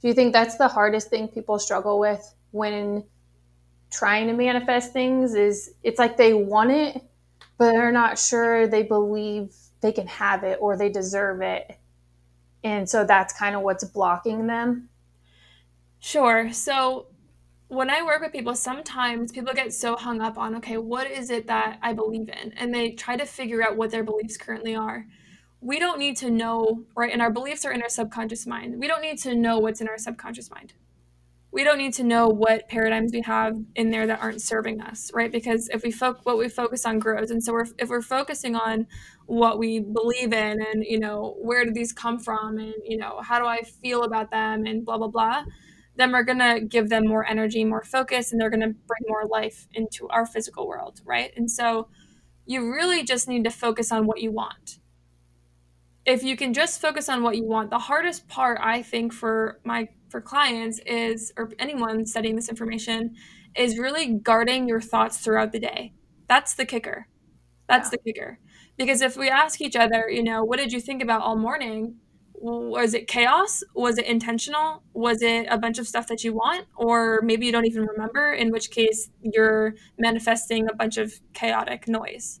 Do 0.00 0.08
you 0.08 0.14
think 0.14 0.32
that's 0.32 0.56
the 0.56 0.68
hardest 0.68 1.10
thing 1.10 1.28
people 1.28 1.58
struggle 1.58 1.98
with 1.98 2.34
when 2.50 3.04
trying 3.90 4.28
to 4.28 4.32
manifest 4.32 4.92
things 4.92 5.34
is 5.34 5.72
it's 5.82 5.98
like 5.98 6.16
they 6.16 6.34
want 6.34 6.70
it 6.70 7.02
but 7.58 7.72
they're 7.72 7.92
not 7.92 8.18
sure 8.18 8.66
they 8.66 8.84
believe 8.84 9.54
they 9.80 9.92
can 9.92 10.06
have 10.06 10.44
it 10.44 10.58
or 10.60 10.76
they 10.76 10.88
deserve 10.88 11.42
it. 11.42 11.78
And 12.64 12.88
so 12.88 13.04
that's 13.04 13.32
kind 13.32 13.54
of 13.54 13.62
what's 13.62 13.84
blocking 13.84 14.46
them. 14.46 14.88
Sure. 16.00 16.52
So 16.52 17.08
when 17.68 17.90
I 17.90 18.02
work 18.02 18.22
with 18.22 18.32
people, 18.32 18.54
sometimes 18.54 19.32
people 19.32 19.52
get 19.52 19.72
so 19.74 19.96
hung 19.96 20.20
up 20.20 20.38
on, 20.38 20.54
okay, 20.56 20.78
what 20.78 21.10
is 21.10 21.30
it 21.30 21.46
that 21.48 21.78
I 21.82 21.92
believe 21.92 22.28
in? 22.28 22.52
And 22.52 22.72
they 22.72 22.92
try 22.92 23.16
to 23.16 23.26
figure 23.26 23.62
out 23.62 23.76
what 23.76 23.90
their 23.90 24.04
beliefs 24.04 24.36
currently 24.36 24.74
are. 24.74 25.06
We 25.60 25.78
don't 25.78 25.98
need 25.98 26.16
to 26.18 26.30
know, 26.30 26.84
right? 26.96 27.12
And 27.12 27.20
our 27.20 27.32
beliefs 27.32 27.64
are 27.64 27.72
in 27.72 27.82
our 27.82 27.88
subconscious 27.88 28.46
mind. 28.46 28.78
We 28.78 28.86
don't 28.86 29.02
need 29.02 29.18
to 29.18 29.34
know 29.34 29.58
what's 29.58 29.80
in 29.80 29.88
our 29.88 29.98
subconscious 29.98 30.50
mind. 30.50 30.72
We 31.50 31.64
don't 31.64 31.78
need 31.78 31.94
to 31.94 32.04
know 32.04 32.28
what 32.28 32.68
paradigms 32.68 33.12
we 33.12 33.22
have 33.22 33.56
in 33.74 33.90
there 33.90 34.06
that 34.06 34.20
aren't 34.20 34.42
serving 34.42 34.82
us, 34.82 35.10
right? 35.14 35.32
Because 35.32 35.68
if 35.68 35.82
we 35.82 35.90
focus, 35.90 36.24
what 36.24 36.36
we 36.36 36.48
focus 36.48 36.84
on 36.84 36.98
grows, 36.98 37.30
and 37.30 37.42
so 37.42 37.52
we're, 37.52 37.66
if 37.78 37.88
we're 37.88 38.02
focusing 38.02 38.54
on 38.54 38.86
what 39.24 39.58
we 39.58 39.80
believe 39.80 40.32
in, 40.32 40.60
and 40.60 40.84
you 40.84 41.00
know 41.00 41.36
where 41.40 41.64
do 41.64 41.72
these 41.72 41.92
come 41.92 42.18
from, 42.18 42.58
and 42.58 42.74
you 42.84 42.98
know 42.98 43.20
how 43.22 43.38
do 43.38 43.46
I 43.46 43.62
feel 43.62 44.02
about 44.02 44.30
them, 44.30 44.66
and 44.66 44.84
blah 44.84 44.98
blah 44.98 45.08
blah, 45.08 45.44
then 45.96 46.12
we're 46.12 46.24
to 46.38 46.60
give 46.68 46.90
them 46.90 47.06
more 47.06 47.26
energy, 47.26 47.64
more 47.64 47.82
focus, 47.82 48.30
and 48.30 48.40
they're 48.40 48.50
to 48.60 48.74
bring 48.86 49.02
more 49.08 49.26
life 49.26 49.66
into 49.72 50.06
our 50.08 50.26
physical 50.26 50.66
world, 50.68 51.00
right? 51.04 51.32
And 51.36 51.50
so 51.50 51.88
you 52.46 52.72
really 52.72 53.02
just 53.04 53.26
need 53.26 53.44
to 53.44 53.50
focus 53.50 53.90
on 53.90 54.06
what 54.06 54.20
you 54.20 54.30
want. 54.30 54.78
If 56.06 56.22
you 56.22 56.36
can 56.36 56.54
just 56.54 56.80
focus 56.80 57.08
on 57.08 57.22
what 57.22 57.36
you 57.36 57.44
want, 57.44 57.70
the 57.70 57.78
hardest 57.78 58.28
part 58.28 58.60
I 58.62 58.80
think 58.82 59.12
for 59.12 59.60
my 59.64 59.88
for 60.08 60.20
clients 60.20 60.80
is 60.86 61.32
or 61.36 61.50
anyone 61.58 62.06
studying 62.06 62.36
this 62.36 62.48
information 62.48 63.14
is 63.56 63.78
really 63.78 64.14
guarding 64.14 64.68
your 64.68 64.80
thoughts 64.80 65.18
throughout 65.18 65.52
the 65.52 65.60
day. 65.60 65.92
That's 66.28 66.54
the 66.54 66.66
kicker. 66.66 67.08
That's 67.68 67.88
Yeah. 67.92 67.98
the 68.04 68.12
kicker. 68.12 68.38
Because 68.76 69.00
if 69.02 69.16
we 69.16 69.28
ask 69.28 69.60
each 69.60 69.76
other, 69.76 70.08
you 70.08 70.22
know, 70.22 70.44
what 70.44 70.58
did 70.58 70.72
you 70.72 70.80
think 70.80 71.02
about 71.02 71.22
all 71.22 71.36
morning? 71.36 71.96
was 72.40 72.94
it 72.94 73.08
chaos? 73.08 73.64
Was 73.74 73.98
it 73.98 74.06
intentional? 74.06 74.82
Was 74.92 75.22
it 75.22 75.46
a 75.50 75.58
bunch 75.58 75.78
of 75.78 75.88
stuff 75.88 76.06
that 76.06 76.22
you 76.22 76.32
want? 76.32 76.66
Or 76.76 77.20
maybe 77.22 77.46
you 77.46 77.52
don't 77.52 77.66
even 77.66 77.84
remember, 77.84 78.32
in 78.32 78.50
which 78.52 78.70
case 78.70 79.10
you're 79.22 79.74
manifesting 79.98 80.68
a 80.70 80.74
bunch 80.74 80.98
of 80.98 81.12
chaotic 81.32 81.88
noise. 81.88 82.40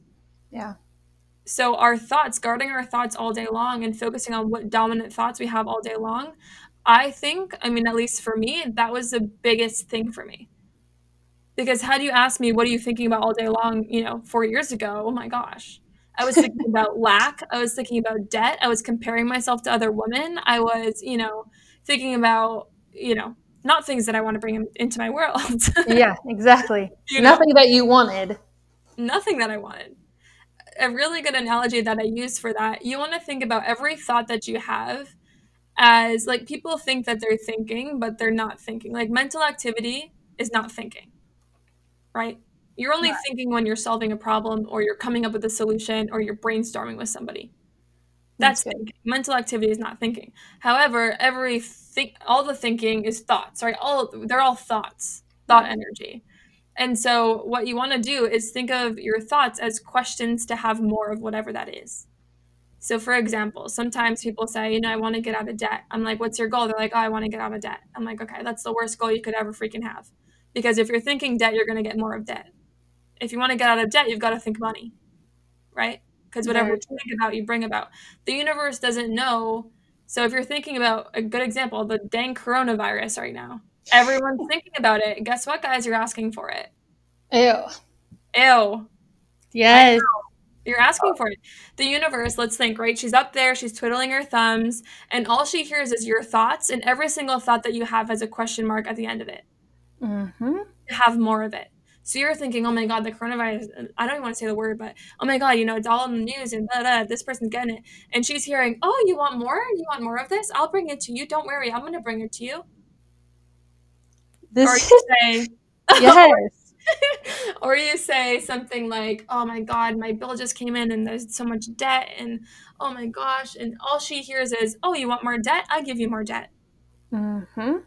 Yeah. 0.50 0.74
So, 1.44 1.76
our 1.76 1.96
thoughts, 1.96 2.38
guarding 2.38 2.70
our 2.70 2.84
thoughts 2.84 3.16
all 3.16 3.32
day 3.32 3.46
long 3.50 3.82
and 3.82 3.98
focusing 3.98 4.34
on 4.34 4.50
what 4.50 4.68
dominant 4.70 5.12
thoughts 5.12 5.40
we 5.40 5.46
have 5.46 5.66
all 5.66 5.80
day 5.80 5.96
long, 5.96 6.34
I 6.88 7.10
think, 7.10 7.54
I 7.60 7.68
mean, 7.68 7.86
at 7.86 7.94
least 7.94 8.22
for 8.22 8.34
me, 8.34 8.64
that 8.66 8.92
was 8.94 9.10
the 9.10 9.20
biggest 9.20 9.90
thing 9.90 10.10
for 10.10 10.24
me. 10.24 10.48
Because 11.54 11.82
had 11.82 12.02
you 12.02 12.10
asked 12.10 12.40
me, 12.40 12.50
what 12.50 12.66
are 12.66 12.70
you 12.70 12.78
thinking 12.78 13.06
about 13.06 13.22
all 13.22 13.34
day 13.34 13.46
long, 13.46 13.84
you 13.90 14.02
know, 14.02 14.22
four 14.24 14.42
years 14.42 14.72
ago? 14.72 15.04
Oh 15.06 15.10
my 15.10 15.28
gosh. 15.28 15.82
I 16.16 16.24
was 16.24 16.34
thinking 16.34 16.64
about 16.68 16.98
lack. 16.98 17.42
I 17.52 17.60
was 17.60 17.74
thinking 17.74 17.98
about 17.98 18.30
debt. 18.30 18.58
I 18.62 18.68
was 18.68 18.80
comparing 18.80 19.28
myself 19.28 19.62
to 19.64 19.72
other 19.72 19.92
women. 19.92 20.40
I 20.44 20.60
was, 20.60 21.02
you 21.02 21.18
know, 21.18 21.44
thinking 21.84 22.14
about, 22.14 22.70
you 22.90 23.14
know, 23.14 23.36
not 23.64 23.84
things 23.84 24.06
that 24.06 24.14
I 24.14 24.22
want 24.22 24.36
to 24.36 24.38
bring 24.38 24.66
into 24.76 24.98
my 24.98 25.10
world. 25.10 25.60
Yeah, 25.88 26.14
exactly. 26.26 26.90
You 27.10 27.20
know? 27.20 27.32
Nothing 27.32 27.52
that 27.54 27.68
you 27.68 27.84
wanted. 27.84 28.38
Nothing 28.96 29.38
that 29.38 29.50
I 29.50 29.58
wanted. 29.58 29.94
A 30.80 30.88
really 30.88 31.20
good 31.20 31.34
analogy 31.34 31.82
that 31.82 31.98
I 31.98 32.04
use 32.04 32.38
for 32.38 32.54
that, 32.54 32.86
you 32.86 32.98
want 32.98 33.12
to 33.12 33.20
think 33.20 33.44
about 33.44 33.64
every 33.64 33.96
thought 33.96 34.28
that 34.28 34.48
you 34.48 34.58
have 34.58 35.14
as 35.78 36.26
like 36.26 36.46
people 36.46 36.78
think 36.78 37.06
that 37.06 37.20
they're 37.20 37.38
thinking, 37.38 38.00
but 38.00 38.18
they're 38.18 38.30
not 38.32 38.60
thinking. 38.60 38.92
Like 38.94 39.10
mental 39.10 39.42
activity 39.44 40.12
is 40.38 40.52
not 40.52 40.72
thinking, 40.72 41.12
right? 42.14 42.38
You're 42.76 42.94
only 42.94 43.10
Right. 43.10 43.20
thinking 43.26 43.50
when 43.50 43.66
you're 43.66 43.76
solving 43.76 44.12
a 44.12 44.16
problem 44.16 44.66
or 44.68 44.82
you're 44.82 44.96
coming 44.96 45.26
up 45.26 45.32
with 45.32 45.44
a 45.44 45.50
solution 45.50 46.10
or 46.12 46.20
you're 46.20 46.36
brainstorming 46.36 46.96
with 46.96 47.08
somebody. 47.08 47.52
That's 48.38 48.64
good. 48.64 48.74
thinking. 48.74 48.94
Mental 49.04 49.34
activity 49.34 49.72
is 49.72 49.78
not 49.78 50.00
thinking. 50.00 50.32
However, 50.60 51.16
every 51.20 51.60
think 51.60 52.16
all 52.26 52.44
the 52.44 52.54
thinking 52.56 53.04
is 53.04 53.20
thoughts, 53.22 53.62
right? 53.62 53.76
All 53.80 54.10
they're 54.26 54.40
all 54.42 54.56
thoughts, 54.56 55.24
thought 55.48 55.66
energy. 55.66 56.24
And 56.76 56.98
so 56.98 57.44
what 57.44 57.68
you 57.68 57.76
want 57.76 57.92
to 57.94 58.00
do 58.00 58.26
is 58.26 58.52
think 58.52 58.72
of 58.72 58.98
your 58.98 59.20
thoughts 59.20 59.60
as 59.60 59.80
questions 59.80 60.46
to 60.48 60.56
have 60.56 60.82
more 60.82 61.10
of 61.12 61.20
whatever 61.20 61.52
that 61.54 61.74
is. 61.74 62.07
So 62.80 62.98
for 62.98 63.14
example, 63.14 63.68
sometimes 63.68 64.22
people 64.22 64.46
say, 64.46 64.72
you 64.72 64.80
know, 64.80 64.90
I 64.90 64.96
want 64.96 65.14
to 65.16 65.20
get 65.20 65.34
out 65.34 65.48
of 65.48 65.56
debt. 65.56 65.82
I'm 65.90 66.04
like, 66.04 66.20
what's 66.20 66.38
your 66.38 66.48
goal? 66.48 66.68
They're 66.68 66.78
like, 66.78 66.92
oh, 66.94 66.98
I 66.98 67.08
want 67.08 67.24
to 67.24 67.30
get 67.30 67.40
out 67.40 67.52
of 67.52 67.60
debt. 67.60 67.80
I'm 67.94 68.04
like, 68.04 68.20
okay, 68.22 68.42
that's 68.44 68.62
the 68.62 68.72
worst 68.72 68.98
goal 68.98 69.10
you 69.10 69.20
could 69.20 69.34
ever 69.34 69.52
freaking 69.52 69.82
have. 69.82 70.08
Because 70.54 70.78
if 70.78 70.88
you're 70.88 71.00
thinking 71.00 71.36
debt, 71.36 71.54
you're 71.54 71.66
going 71.66 71.82
to 71.82 71.88
get 71.88 71.98
more 71.98 72.14
of 72.14 72.24
debt. 72.24 72.46
If 73.20 73.32
you 73.32 73.38
want 73.38 73.50
to 73.50 73.58
get 73.58 73.68
out 73.68 73.78
of 73.78 73.90
debt, 73.90 74.08
you've 74.08 74.20
got 74.20 74.30
to 74.30 74.38
think 74.38 74.60
money, 74.60 74.92
right? 75.72 76.00
Because 76.26 76.46
whatever 76.46 76.68
Very 76.68 76.80
you 76.90 76.98
think 76.98 77.20
about, 77.20 77.34
you 77.34 77.44
bring 77.44 77.64
about. 77.64 77.88
The 78.26 78.32
universe 78.32 78.78
doesn't 78.78 79.12
know. 79.12 79.70
So 80.06 80.24
if 80.24 80.32
you're 80.32 80.44
thinking 80.44 80.76
about 80.76 81.10
a 81.14 81.22
good 81.22 81.42
example, 81.42 81.84
the 81.84 81.98
dang 81.98 82.34
coronavirus 82.34 83.18
right 83.18 83.34
now, 83.34 83.60
everyone's 83.92 84.40
thinking 84.48 84.72
about 84.78 85.00
it. 85.00 85.22
Guess 85.24 85.46
what, 85.46 85.62
guys? 85.62 85.84
You're 85.84 85.96
asking 85.96 86.32
for 86.32 86.48
it. 86.50 86.68
Ew. 87.32 87.64
Ew. 88.36 88.88
Yes. 89.52 90.00
You're 90.64 90.80
asking 90.80 91.14
for 91.16 91.28
it. 91.28 91.38
The 91.76 91.86
universe, 91.86 92.36
let's 92.36 92.56
think, 92.56 92.78
right? 92.78 92.98
She's 92.98 93.14
up 93.14 93.32
there, 93.32 93.54
she's 93.54 93.72
twiddling 93.72 94.10
her 94.10 94.22
thumbs, 94.22 94.82
and 95.10 95.26
all 95.26 95.44
she 95.44 95.64
hears 95.64 95.92
is 95.92 96.06
your 96.06 96.22
thoughts, 96.22 96.70
and 96.70 96.82
every 96.82 97.08
single 97.08 97.40
thought 97.40 97.62
that 97.62 97.74
you 97.74 97.84
have 97.86 98.08
has 98.08 98.22
a 98.22 98.26
question 98.26 98.66
mark 98.66 98.86
at 98.86 98.96
the 98.96 99.06
end 99.06 99.22
of 99.22 99.28
it. 99.28 99.44
Mm-hmm. 100.02 100.56
Have 100.88 101.18
more 101.18 101.42
of 101.42 101.54
it. 101.54 101.68
So 102.02 102.18
you're 102.18 102.34
thinking, 102.34 102.64
oh 102.64 102.72
my 102.72 102.86
God, 102.86 103.04
the 103.04 103.12
coronavirus, 103.12 103.68
I 103.98 104.06
don't 104.06 104.14
even 104.14 104.22
want 104.22 104.34
to 104.34 104.38
say 104.38 104.46
the 104.46 104.54
word, 104.54 104.78
but 104.78 104.94
oh 105.20 105.26
my 105.26 105.36
God, 105.36 105.52
you 105.52 105.66
know, 105.66 105.76
it's 105.76 105.86
all 105.86 106.06
in 106.06 106.12
the 106.12 106.24
news 106.24 106.54
and 106.54 106.66
blah, 106.66 106.80
blah, 106.80 107.04
this 107.04 107.22
person's 107.22 107.50
getting 107.50 107.76
it. 107.76 107.82
And 108.14 108.24
she's 108.24 108.44
hearing, 108.44 108.78
oh, 108.82 109.04
you 109.06 109.14
want 109.16 109.38
more? 109.38 109.62
You 109.74 109.84
want 109.90 110.02
more 110.02 110.16
of 110.16 110.30
this? 110.30 110.50
I'll 110.54 110.70
bring 110.70 110.88
it 110.88 111.00
to 111.00 111.12
you. 111.12 111.26
Don't 111.26 111.46
worry, 111.46 111.70
I'm 111.70 111.82
going 111.82 111.92
to 111.92 112.00
bring 112.00 112.22
it 112.22 112.32
to 112.32 112.44
you. 112.44 112.56
Or 112.60 112.64
This. 114.52 114.90
you 114.90 115.00
say, 115.20 115.48
yes. 116.00 116.57
or 117.62 117.76
you 117.76 117.96
say 117.96 118.40
something 118.40 118.88
like, 118.88 119.24
"Oh 119.28 119.44
my 119.44 119.60
god, 119.60 119.96
my 119.96 120.12
bill 120.12 120.34
just 120.36 120.54
came 120.54 120.76
in 120.76 120.90
and 120.92 121.06
there's 121.06 121.34
so 121.34 121.44
much 121.44 121.66
debt 121.76 122.08
and 122.18 122.40
oh 122.80 122.92
my 122.92 123.06
gosh." 123.06 123.56
And 123.56 123.76
all 123.80 123.98
she 123.98 124.22
hears 124.22 124.52
is, 124.52 124.76
"Oh, 124.82 124.94
you 124.94 125.08
want 125.08 125.24
more 125.24 125.38
debt? 125.38 125.66
I 125.70 125.82
give 125.82 125.98
you 125.98 126.08
more 126.08 126.24
debt." 126.24 126.50
Mm-hmm. 127.12 127.78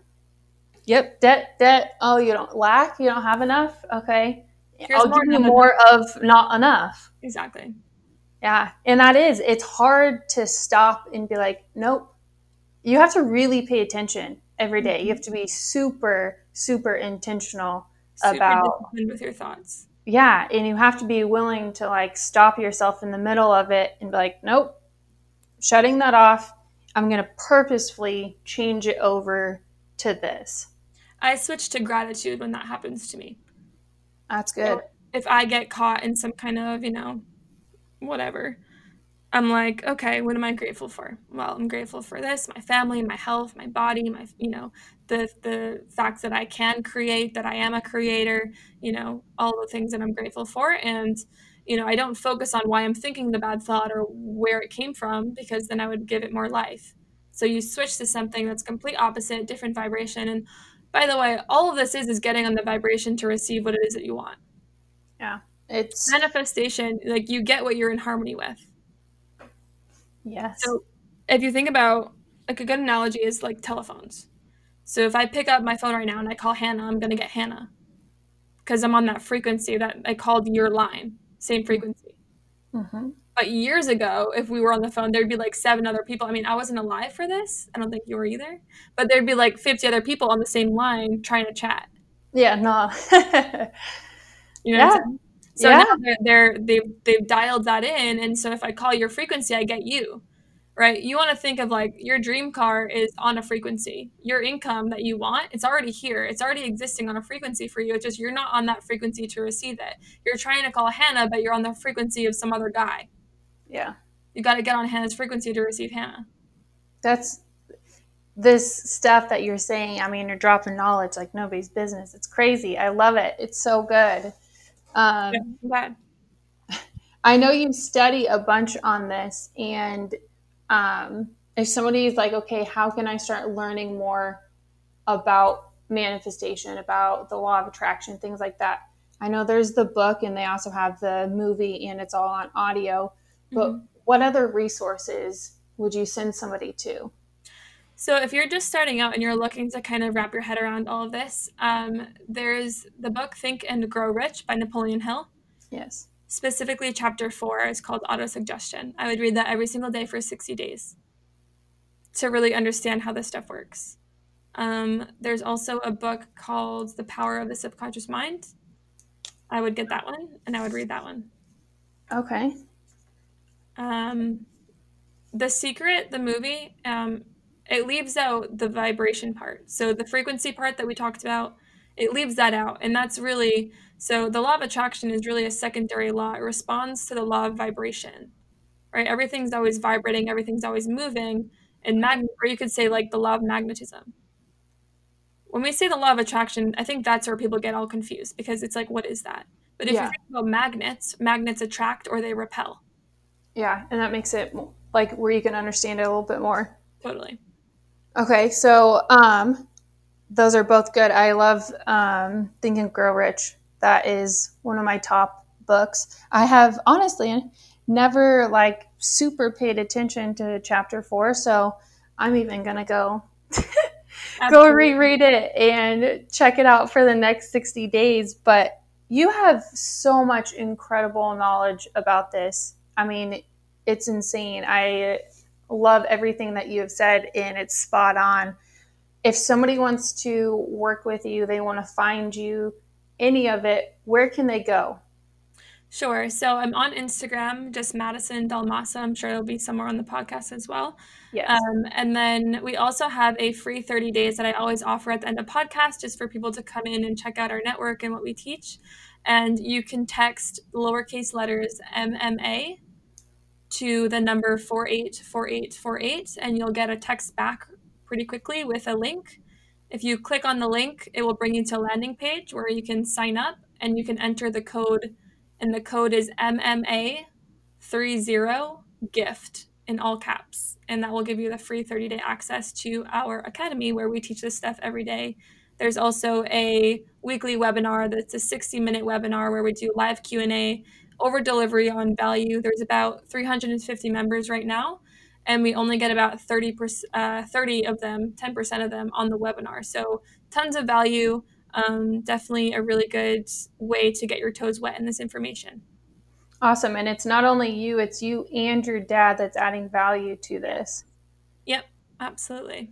Yep, 0.86 1.20
debt, 1.22 1.60
debt. 1.60 1.94
Oh, 2.02 2.18
you 2.18 2.34
don't 2.34 2.56
lack, 2.56 3.00
you 3.00 3.06
don't 3.08 3.22
have 3.22 3.42
enough. 3.42 3.84
Okay, 3.94 4.46
Here's 4.78 5.00
I'll 5.00 5.08
give 5.08 5.32
you 5.32 5.40
more 5.40 5.76
of 5.92 6.06
not 6.22 6.56
enough. 6.56 7.12
Exactly. 7.22 7.76
Yeah, 8.42 8.72
and 8.86 9.00
that 9.00 9.16
is 9.16 9.40
it's 9.40 9.64
hard 9.64 10.28
to 10.30 10.48
stop 10.48 11.10
and 11.14 11.30
be 11.30 11.36
like, 11.36 11.64
nope. 11.76 12.08
You 12.84 12.98
have 12.98 13.14
to 13.14 13.22
really 13.22 13.68
pay 13.68 13.82
attention 13.82 14.42
every 14.58 14.82
day. 14.82 15.04
You 15.04 15.10
have 15.10 15.22
to 15.22 15.32
be 15.32 15.46
super, 15.46 16.40
super 16.54 16.96
intentional 16.96 17.86
Super 18.24 18.36
about 18.36 18.90
with 18.94 19.22
your 19.22 19.34
thoughts. 19.34 19.88
yeah, 20.06 20.48
and 20.52 20.66
you 20.68 20.76
have 20.76 21.00
to 21.00 21.06
be 21.06 21.24
willing 21.24 21.74
to 21.74 21.88
like 21.88 22.18
stop 22.18 22.58
yourself 22.60 23.04
in 23.04 23.12
the 23.12 23.18
middle 23.18 23.52
of 23.52 23.72
it 23.72 23.96
and 24.02 24.12
be 24.12 24.18
like, 24.18 24.44
nope, 24.44 24.80
shutting 25.60 26.00
that 26.00 26.14
off. 26.14 26.54
I'm 26.96 27.10
gonna 27.10 27.30
purposefully 27.38 28.38
change 28.44 28.88
it 28.88 28.98
over 28.98 29.62
to 29.98 30.14
this. 30.14 30.68
I 31.22 31.36
switch 31.36 31.70
to 31.70 31.80
gratitude 31.80 32.40
when 32.40 32.52
that 32.52 32.66
happens 32.66 33.10
to 33.12 33.18
me. 33.18 33.38
That's 34.30 34.52
good. 34.52 34.80
If 35.14 35.28
I 35.28 35.46
get 35.46 35.70
caught 35.70 36.04
in 36.04 36.16
some 36.16 36.32
kind 36.32 36.58
of, 36.58 36.84
you 36.84 36.92
know, 36.92 37.22
whatever, 38.00 38.58
I'm 39.34 39.50
like, 39.50 39.86
okay, 39.86 40.22
what 40.22 40.36
am 40.36 40.44
I 40.44 40.52
grateful 40.52 40.90
for? 40.90 41.18
Well, 41.32 41.56
I'm 41.56 41.70
grateful 41.70 42.02
for 42.02 42.20
this, 42.20 42.50
my 42.54 42.60
family, 42.60 43.02
my 43.02 43.16
health, 43.16 43.56
my 43.56 43.68
body, 43.68 44.10
my, 44.10 44.28
you 44.38 44.50
know, 44.50 44.74
the 45.08 45.30
the 45.42 45.86
fact 45.90 46.22
that 46.24 46.34
I 46.34 46.46
can 46.46 46.84
create, 46.84 47.34
that 47.36 47.46
I 47.46 47.56
am 47.56 47.74
a 47.74 47.82
creator, 47.82 48.52
you 48.82 48.92
know, 48.92 49.24
all 49.38 49.54
the 49.62 49.68
things 49.72 49.92
that 49.92 50.02
I'm 50.02 50.14
grateful 50.14 50.46
for 50.46 50.74
and 50.74 51.18
you 51.66 51.78
know, 51.78 51.86
I 51.88 51.96
don't 51.96 52.16
focus 52.16 52.54
on 52.56 52.64
why 52.66 52.82
I'm 52.82 52.96
thinking 52.96 53.32
the 53.32 53.40
bad 53.40 53.62
thought 53.62 53.92
or 53.94 54.06
where 54.10 54.60
it 54.60 54.72
came 54.72 54.94
from 54.96 55.34
because 55.36 55.68
then 55.68 55.80
I 55.80 55.88
would 55.88 56.08
give 56.08 56.24
it 56.24 56.34
more 56.34 56.50
life. 56.50 56.96
So 57.32 57.46
you 57.46 57.62
switch 57.62 57.98
to 58.00 58.06
something 58.08 58.48
that's 58.48 58.64
complete 58.64 58.96
opposite, 58.96 59.48
different 59.48 59.76
vibration 59.76 60.28
and 60.28 60.48
by 60.92 61.08
the 61.08 61.18
way, 61.18 61.40
all 61.48 61.70
of 61.70 61.78
this 61.78 61.96
is 61.96 62.10
is 62.10 62.20
getting 62.20 62.46
on 62.46 62.56
the 62.56 62.64
vibration 62.64 63.16
to 63.18 63.28
receive 63.28 63.64
what 63.64 63.76
it 63.76 63.82
is 63.88 63.94
that 63.94 64.04
you 64.04 64.16
want. 64.16 64.38
Yeah. 65.20 65.40
It's 65.70 66.12
Manifestation, 66.12 67.00
like 67.06 67.30
you 67.30 67.42
get 67.44 67.64
what 67.64 67.78
you're 67.78 67.92
in 67.92 68.00
harmony 68.00 68.36
with. 68.36 68.68
Yes. 70.24 70.62
So 70.64 70.84
if 71.28 71.42
you 71.42 71.52
think 71.52 71.70
about 71.70 72.14
like 72.48 72.60
a 72.60 72.66
good 72.66 72.80
analogy 72.80 73.20
is 73.20 73.44
like 73.44 73.62
telephones. 73.62 74.28
So 74.84 75.02
if 75.02 75.16
I 75.16 75.26
pick 75.26 75.48
up 75.48 75.64
my 75.64 75.78
phone 75.78 75.94
right 75.94 76.08
now 76.08 76.20
and 76.20 76.28
I 76.28 76.36
call 76.36 76.54
Hannah, 76.54 76.86
I'm 76.86 77.00
gonna 77.00 77.16
get 77.16 77.32
Hannah 77.32 77.70
because 78.60 78.84
I'm 78.84 78.96
on 78.96 79.06
that 79.06 79.22
frequency 79.22 79.78
that 79.78 79.98
I 80.06 80.14
called 80.14 80.48
your 80.48 80.70
line, 80.70 81.18
same 81.40 81.66
frequency. 81.66 82.16
Mhm. 82.74 83.14
But 83.36 83.50
years 83.52 83.88
ago, 83.88 84.34
if 84.36 84.50
we 84.50 84.60
were 84.62 84.74
on 84.74 84.82
the 84.82 84.92
phone, 84.92 85.12
there'd 85.12 85.30
be 85.30 85.38
like 85.38 85.56
seven 85.56 85.88
other 85.88 86.04
people. 86.04 86.28
I 86.28 86.32
mean, 86.32 86.46
I 86.46 86.56
wasn't 86.56 86.80
alive 86.80 87.14
for 87.14 87.28
this. 87.28 87.70
I 87.74 87.80
don't 87.80 87.90
think 87.90 88.04
you 88.06 88.18
were 88.18 88.26
either. 88.26 88.62
But 88.96 89.10
there'd 89.10 89.26
be 89.26 89.34
like 89.36 89.58
50 89.58 89.88
other 89.88 90.02
people 90.02 90.30
on 90.30 90.40
the 90.40 90.46
same 90.46 90.72
line 90.76 91.22
trying 91.22 91.46
to 91.46 91.54
chat. 91.54 91.88
Yeah, 92.34 92.56
no. 92.56 92.92
You 94.64 94.78
know 94.78 94.94
Yeah. 94.94 95.00
So 95.56 95.70
Yeah. 95.70 95.78
now 95.78 95.86
they're, 96.00 96.18
they're 96.24 96.58
they've 96.60 96.94
they've 97.04 97.28
dialed 97.28 97.66
that 97.66 97.84
in, 97.84 98.20
and 98.20 98.38
so 98.38 98.52
if 98.52 98.64
I 98.64 98.72
call 98.72 98.94
your 98.94 99.10
frequency, 99.10 99.54
I 99.56 99.64
get 99.64 99.84
you, 99.86 100.22
right? 100.76 101.02
You 101.02 101.18
want 101.18 101.30
to 101.32 101.36
think 101.36 101.60
of 101.60 101.70
like 101.70 101.94
your 101.98 102.20
dream 102.20 102.52
car 102.52 102.88
is 102.88 103.12
on 103.18 103.38
a 103.38 103.44
frequency. 103.44 104.12
Your 104.24 104.42
income 104.42 104.90
that 104.90 105.04
you 105.04 105.18
want, 105.18 105.50
it's 105.52 105.64
already 105.66 105.92
here. 105.92 106.24
It's 106.26 106.42
already 106.42 106.64
existing 106.64 107.10
on 107.10 107.18
a 107.18 107.22
frequency 107.24 107.68
for 107.68 107.82
you. 107.82 107.94
It's 107.96 108.06
just 108.06 108.20
you're 108.20 108.32
not 108.32 108.54
on 108.54 108.66
that 108.68 108.84
frequency 108.84 109.28
to 109.28 109.42
receive 109.42 109.80
it. 109.80 109.96
You're 110.26 110.38
trying 110.38 110.64
to 110.64 110.72
call 110.72 110.90
Hannah, 110.90 111.30
but 111.30 111.42
you're 111.44 111.54
on 111.54 111.64
the 111.64 111.74
frequency 111.76 112.26
of 112.26 112.36
some 112.36 112.54
other 112.54 112.70
guy. 112.70 113.10
yeah. 113.70 113.94
You 114.34 114.44
got 114.44 114.56
to 114.56 114.62
get 114.62 114.76
on 114.76 114.88
Hannah's 114.88 115.14
frequency 115.14 115.54
to 115.54 115.62
receive 115.62 115.92
Hannah. 115.92 116.26
That's 117.04 117.42
this 118.36 118.76
stuff 118.92 119.30
that 119.30 119.44
you're 119.44 119.58
saying. 119.58 120.02
I 120.02 120.10
mean, 120.10 120.28
you're 120.30 120.38
dropping 120.38 120.76
knowledge 120.76 121.18
like 121.18 121.34
nobody's 121.34 121.70
business. 121.70 122.14
It's 122.14 122.28
crazy. 122.28 122.78
I 122.78 122.90
love 122.90 123.18
it. 123.18 123.36
It's 123.40 123.62
so 123.62 123.84
good. 123.84 124.34
Um, 124.96 125.58
Yeah. 125.62 125.94
I 127.24 127.38
know 127.38 127.52
you 127.52 127.72
study 127.72 128.26
a 128.26 128.40
bunch 128.40 128.76
on 128.84 129.08
this, 129.08 129.50
and 129.58 130.14
um, 130.70 131.30
if 131.56 131.68
somebody's 131.68 132.16
like, 132.16 132.34
okay, 132.34 132.64
how 132.64 132.90
can 132.90 133.08
I 133.08 133.18
start 133.18 133.52
learning 133.52 133.98
more 133.98 134.42
about 135.08 135.70
manifestation, 135.90 136.78
about 136.80 137.30
the 137.30 137.38
law 137.38 137.60
of 137.62 137.68
attraction, 137.68 138.18
things 138.18 138.40
like 138.40 138.58
that? 138.60 138.82
I 139.20 139.28
know 139.28 139.44
there's 139.44 139.74
the 139.74 139.86
book, 139.86 140.24
and 140.24 140.36
they 140.36 140.46
also 140.46 140.72
have 140.72 141.00
the 141.00 141.30
movie, 141.32 141.88
and 141.88 142.02
it's 142.02 142.14
all 142.16 142.30
on 142.30 142.50
audio. 142.56 143.14
But 143.54 143.74
Mhm. 143.74 143.88
what 144.06 144.22
other 144.22 144.48
resources 144.48 145.58
would 145.78 145.94
you 145.94 146.06
send 146.06 146.34
somebody 146.36 146.74
to? 146.74 147.12
So, 148.02 148.16
if 148.16 148.34
you're 148.34 148.48
just 148.48 148.68
starting 148.68 149.00
out 149.00 149.14
and 149.14 149.22
you're 149.22 149.36
looking 149.36 149.70
to 149.70 149.80
kind 149.80 150.04
of 150.04 150.16
wrap 150.16 150.34
your 150.34 150.42
head 150.42 150.58
around 150.58 150.90
all 150.90 151.06
of 151.06 151.12
this, 151.12 151.52
um, 151.60 152.08
there's 152.28 152.88
the 153.00 153.12
book 153.12 153.36
Think 153.36 153.64
and 153.70 153.88
Grow 153.88 154.10
Rich 154.10 154.48
by 154.48 154.56
Napoleon 154.56 155.02
Hill. 155.02 155.28
Yes. 155.70 156.08
Specifically, 156.26 156.94
chapter 156.94 157.30
four 157.30 157.60
is 157.60 157.80
called 157.80 158.02
Autosuggestion. 158.10 158.96
I 158.98 159.08
would 159.08 159.20
read 159.20 159.36
that 159.36 159.50
every 159.50 159.68
single 159.68 159.92
day 159.92 160.08
for 160.08 160.20
60 160.20 160.56
days 160.56 160.96
to 162.16 162.32
really 162.32 162.56
understand 162.56 163.04
how 163.04 163.14
this 163.14 163.28
stuff 163.28 163.50
works. 163.50 163.98
Um, 164.56 165.06
there's 165.20 165.44
also 165.44 165.78
a 165.78 165.92
book 165.92 166.26
called 166.34 166.98
The 166.98 167.04
Power 167.04 167.38
of 167.38 167.50
the 167.50 167.56
Subconscious 167.56 168.10
Mind. 168.10 168.48
I 169.48 169.62
would 169.62 169.76
get 169.76 169.90
that 169.90 170.08
one 170.08 170.40
and 170.48 170.58
I 170.58 170.64
would 170.64 170.74
read 170.74 170.90
that 170.90 171.04
one. 171.04 171.26
Okay. 172.12 172.56
Um, 173.78 174.48
the 175.34 175.50
Secret, 175.50 176.10
the 176.10 176.18
movie, 176.18 176.74
um, 176.84 177.26
it 177.72 177.88
leaves 177.88 178.18
out 178.18 178.58
the 178.58 178.68
vibration 178.68 179.34
part. 179.34 179.72
So 179.72 179.94
the 179.94 180.06
frequency 180.06 180.52
part 180.52 180.76
that 180.78 180.86
we 180.86 180.94
talked 180.94 181.22
about, 181.22 181.56
it 181.96 182.12
leaves 182.14 182.36
that 182.36 182.54
out. 182.54 182.80
And 182.82 182.94
that's 182.94 183.18
really 183.18 183.72
so 183.98 184.30
the 184.30 184.42
law 184.42 184.56
of 184.56 184.62
attraction 184.62 185.10
is 185.10 185.26
really 185.26 185.46
a 185.46 185.52
secondary 185.52 186.12
law. 186.12 186.34
It 186.34 186.40
responds 186.42 187.06
to 187.06 187.16
the 187.16 187.24
law 187.24 187.46
of 187.46 187.56
vibration. 187.56 188.32
Right? 188.94 189.08
Everything's 189.08 189.54
always 189.54 189.78
vibrating, 189.78 190.30
everything's 190.30 190.66
always 190.66 190.88
moving. 190.88 191.50
And 191.84 192.00
mag 192.02 192.26
or 192.44 192.48
you 192.48 192.58
could 192.58 192.72
say 192.72 192.90
like 192.90 193.10
the 193.10 193.18
law 193.18 193.36
of 193.36 193.42
magnetism. 193.42 194.14
When 195.46 195.64
we 195.64 195.72
say 195.72 195.88
the 195.88 195.96
law 195.98 196.12
of 196.12 196.20
attraction, 196.20 196.76
I 196.78 196.84
think 196.84 197.06
that's 197.06 197.26
where 197.26 197.38
people 197.38 197.58
get 197.60 197.74
all 197.74 197.88
confused 197.88 198.36
because 198.38 198.64
it's 198.64 198.76
like, 198.76 198.90
what 198.90 199.06
is 199.06 199.24
that? 199.24 199.46
But 199.78 199.88
if 199.88 199.94
Yeah. 199.94 200.06
you 200.06 200.10
think 200.12 200.30
about 200.30 200.46
magnets, 200.46 201.16
magnets 201.20 201.62
attract 201.62 202.08
or 202.12 202.22
they 202.22 202.34
repel. 202.34 202.84
Yeah, 203.56 203.86
and 203.92 204.00
that 204.00 204.12
makes 204.12 204.34
it 204.34 204.54
like 204.94 205.14
where 205.14 205.32
you 205.32 205.42
can 205.42 205.56
understand 205.56 206.00
it 206.00 206.04
a 206.04 206.08
little 206.08 206.22
bit 206.22 206.42
more. 206.42 206.78
Totally. 207.02 207.40
Okay, 208.18 208.50
so 208.50 209.04
um, 209.10 209.68
those 210.30 210.54
are 210.56 210.64
both 210.64 210.94
good. 210.94 211.12
I 211.12 211.32
love 211.32 211.64
um, 211.88 212.52
Think 212.62 212.78
and 212.78 212.92
Grow 212.92 213.14
Rich. 213.14 213.56
That 213.80 214.06
is 214.06 214.52
one 214.64 214.78
of 214.78 214.84
my 214.84 214.98
top 214.98 215.46
books. 215.66 216.20
I 216.32 216.46
have 216.46 216.78
honestly 216.86 217.44
never 217.88 218.48
like 218.50 218.88
super 218.98 219.52
paid 219.52 219.80
attention 219.80 220.36
to 220.36 220.60
chapter 220.60 221.02
four, 221.02 221.34
so 221.34 221.76
I'm 222.18 222.36
even 222.36 222.64
gonna 222.64 222.86
go 222.86 223.24
go 224.50 224.70
reread 224.70 225.22
it 225.22 225.56
and 225.56 226.30
check 226.32 226.60
it 226.60 226.66
out 226.66 226.92
for 226.92 227.06
the 227.06 227.16
next 227.16 227.52
60 227.52 227.88
days. 227.88 228.34
But 228.34 228.82
you 229.08 229.30
have 229.30 229.64
so 229.64 230.26
much 230.26 230.54
incredible 230.54 231.36
knowledge 231.36 231.88
about 231.96 232.32
this. 232.32 232.76
I 232.98 233.06
mean, 233.06 233.42
it's 233.86 234.08
insane. 234.08 234.64
I 234.68 235.20
love 235.72 236.06
everything 236.06 236.54
that 236.56 236.68
you 236.68 236.82
have 236.82 236.92
said, 236.92 237.30
and 237.36 237.58
it's 237.58 237.78
spot 237.78 238.18
on. 238.18 238.56
If 239.24 239.36
somebody 239.36 239.80
wants 239.80 240.24
to 240.24 240.66
work 240.68 241.06
with 241.06 241.26
you, 241.26 241.46
they 241.46 241.62
want 241.62 241.80
to 241.80 241.94
find 241.94 242.36
you, 242.36 242.74
any 243.20 243.48
of 243.48 243.66
it, 243.66 243.96
where 244.06 244.30
can 244.30 244.48
they 244.48 244.64
go? 244.64 245.00
Sure. 245.94 246.30
So 246.30 246.56
I'm 246.56 246.74
on 246.74 246.94
Instagram, 246.94 247.74
just 247.74 247.94
Madison 247.94 248.48
Dalmasa. 248.48 249.02
I'm 249.02 249.14
sure 249.14 249.30
it'll 249.30 249.44
be 249.44 249.58
somewhere 249.58 249.88
on 249.88 249.98
the 249.98 250.04
podcast 250.04 250.54
as 250.54 250.66
well. 250.66 250.98
Yes. 251.34 251.50
Um, 251.50 251.84
and 251.92 252.16
then 252.16 252.62
we 252.64 252.78
also 252.78 253.10
have 253.10 253.36
a 253.40 253.52
free 253.52 253.82
30 253.82 254.10
days 254.12 254.38
that 254.38 254.46
I 254.46 254.54
always 254.54 254.82
offer 254.82 255.12
at 255.12 255.20
the 255.20 255.28
end 255.28 255.38
of 255.38 255.48
podcast 255.48 256.00
just 256.00 256.18
for 256.18 256.30
people 256.30 256.50
to 256.54 256.64
come 256.64 256.86
in 256.86 257.04
and 257.04 257.18
check 257.18 257.38
out 257.38 257.52
our 257.52 257.62
network 257.66 258.04
and 258.04 258.14
what 258.14 258.24
we 258.24 258.34
teach. 258.34 258.78
And 259.26 259.60
you 259.60 259.84
can 259.84 260.06
text 260.06 260.62
lowercase 260.74 261.34
letters 261.34 261.82
MMA 261.94 262.78
to 263.72 264.08
the 264.10 264.20
number 264.20 264.58
484848 264.58 266.38
and 266.42 266.58
you'll 266.58 266.72
get 266.72 266.90
a 266.90 266.98
text 266.98 267.36
back 267.36 267.68
pretty 268.06 268.26
quickly 268.26 268.64
with 268.64 268.88
a 268.88 268.96
link. 268.96 269.42
If 269.90 270.04
you 270.04 270.18
click 270.20 270.46
on 270.46 270.60
the 270.60 270.68
link, 270.68 271.10
it 271.14 271.24
will 271.24 271.34
bring 271.34 271.56
you 271.56 271.66
to 271.66 271.78
a 271.78 271.80
landing 271.80 272.16
page 272.16 272.54
where 272.54 272.70
you 272.70 272.84
can 272.84 273.06
sign 273.06 273.38
up 273.38 273.56
and 273.80 273.98
you 273.98 274.06
can 274.06 274.20
enter 274.20 274.50
the 274.50 274.62
code 274.62 275.16
and 275.60 275.74
the 275.74 275.82
code 275.82 276.14
is 276.14 276.30
MMA30 276.40 277.26
gift 279.12 279.68
in 279.88 280.00
all 280.00 280.18
caps. 280.18 280.78
And 280.88 281.04
that 281.04 281.12
will 281.12 281.24
give 281.24 281.40
you 281.40 281.50
the 281.50 281.58
free 281.58 281.84
30 281.84 282.10
day 282.10 282.22
access 282.26 282.72
to 282.74 283.06
our 283.12 283.40
academy 283.40 283.92
where 283.94 284.10
we 284.10 284.20
teach 284.20 284.42
this 284.42 284.56
stuff 284.56 284.80
every 284.82 285.04
day. 285.04 285.38
There's 285.78 285.98
also 285.98 286.44
a 286.46 287.04
weekly 287.22 287.58
webinar 287.58 288.10
that's 288.12 288.34
a 288.34 288.40
60 288.40 288.80
minute 288.80 289.04
webinar 289.04 289.52
where 289.52 289.64
we 289.64 289.74
do 289.74 289.92
live 289.96 290.22
Q&A 290.24 290.84
over 291.22 291.42
delivery 291.42 291.90
on 291.90 292.16
value. 292.16 292.62
There's 292.62 292.82
about 292.82 293.30
350 293.30 294.10
members 294.10 294.50
right 294.50 294.66
now. 294.66 295.00
and 295.48 295.64
we 295.64 295.74
only 295.74 295.98
get 295.98 296.12
about 296.12 296.40
30, 296.40 296.78
uh, 297.16 297.44
30 297.44 297.88
of 297.88 298.00
them, 298.00 298.34
10% 298.36 298.84
of 298.84 298.92
them 298.92 299.10
on 299.14 299.30
the 299.30 299.38
webinar. 299.38 299.84
So 299.84 300.22
tons 300.52 300.76
of 300.76 300.86
value. 300.86 301.42
Um, 301.74 302.22
definitely 302.22 302.74
a 302.74 302.82
really 302.82 303.08
good 303.08 303.50
way 303.80 304.12
to 304.12 304.28
get 304.28 304.38
your 304.40 304.52
toes 304.52 304.80
wet 304.80 305.00
in 305.00 305.06
this 305.06 305.20
information. 305.20 305.82
Awesome. 306.62 306.96
And 306.96 307.08
it's 307.08 307.26
not 307.26 307.44
only 307.44 307.72
you, 307.72 307.98
it's 308.00 308.22
you 308.22 308.46
and 308.54 308.86
your 308.86 309.00
dad 309.00 309.38
that's 309.38 309.58
adding 309.58 309.90
value 309.90 310.36
to 310.44 310.60
this. 310.60 311.06
Yep, 311.66 311.86
absolutely. 312.20 312.92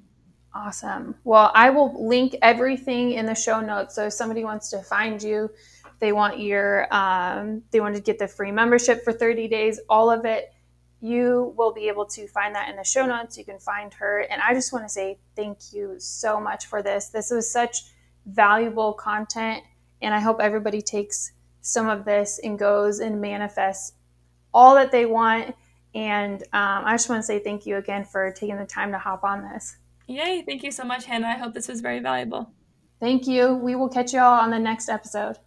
Awesome. 0.55 1.15
Well, 1.23 1.51
I 1.53 1.69
will 1.69 2.07
link 2.07 2.35
everything 2.41 3.11
in 3.11 3.27
the 3.27 3.35
show 3.35 3.59
notes. 3.61 3.93
So 3.93 4.07
if 4.07 4.13
somebody 4.13 4.43
wants 4.43 4.69
to 4.71 4.79
find 4.81 5.21
you, 5.21 5.51
they 5.99 6.11
want 6.11 6.39
your, 6.39 6.93
um, 6.93 7.63
they 7.71 7.79
want 7.79 7.95
to 7.95 8.01
get 8.01 8.19
the 8.19 8.27
free 8.27 8.51
membership 8.51 9.03
for 9.03 9.13
30 9.13 9.47
days, 9.47 9.79
all 9.89 10.09
of 10.09 10.25
it, 10.25 10.53
you 11.01 11.53
will 11.57 11.73
be 11.73 11.87
able 11.87 12.05
to 12.05 12.27
find 12.27 12.53
that 12.55 12.69
in 12.69 12.75
the 12.75 12.83
show 12.83 13.05
notes. 13.05 13.37
You 13.37 13.45
can 13.45 13.59
find 13.59 13.93
her. 13.95 14.19
And 14.29 14.41
I 14.41 14.53
just 14.53 14.73
want 14.73 14.85
to 14.85 14.89
say 14.89 15.17
thank 15.35 15.71
you 15.71 15.95
so 15.97 16.39
much 16.39 16.65
for 16.65 16.81
this. 16.81 17.09
This 17.09 17.31
was 17.31 17.49
such 17.49 17.83
valuable 18.25 18.93
content. 18.93 19.63
And 20.01 20.13
I 20.13 20.19
hope 20.19 20.39
everybody 20.41 20.81
takes 20.81 21.31
some 21.61 21.87
of 21.87 22.05
this 22.05 22.39
and 22.43 22.59
goes 22.59 22.99
and 22.99 23.21
manifests 23.21 23.93
all 24.53 24.75
that 24.75 24.91
they 24.91 25.05
want. 25.05 25.55
And 25.95 26.41
um, 26.53 26.83
I 26.85 26.93
just 26.93 27.09
want 27.09 27.21
to 27.21 27.25
say 27.25 27.39
thank 27.39 27.65
you 27.65 27.77
again 27.77 28.03
for 28.03 28.31
taking 28.31 28.57
the 28.57 28.65
time 28.65 28.91
to 28.91 28.99
hop 28.99 29.23
on 29.23 29.41
this. 29.41 29.77
Yay. 30.07 30.43
Thank 30.45 30.63
you 30.63 30.71
so 30.71 30.83
much, 30.83 31.05
Hannah. 31.05 31.27
I 31.27 31.37
hope 31.37 31.53
this 31.53 31.67
was 31.67 31.81
very 31.81 31.99
valuable. 31.99 32.51
Thank 32.99 33.27
you. 33.27 33.55
We 33.55 33.75
will 33.75 33.89
catch 33.89 34.13
you 34.13 34.19
all 34.19 34.39
on 34.39 34.51
the 34.51 34.59
next 34.59 34.89
episode. 34.89 35.37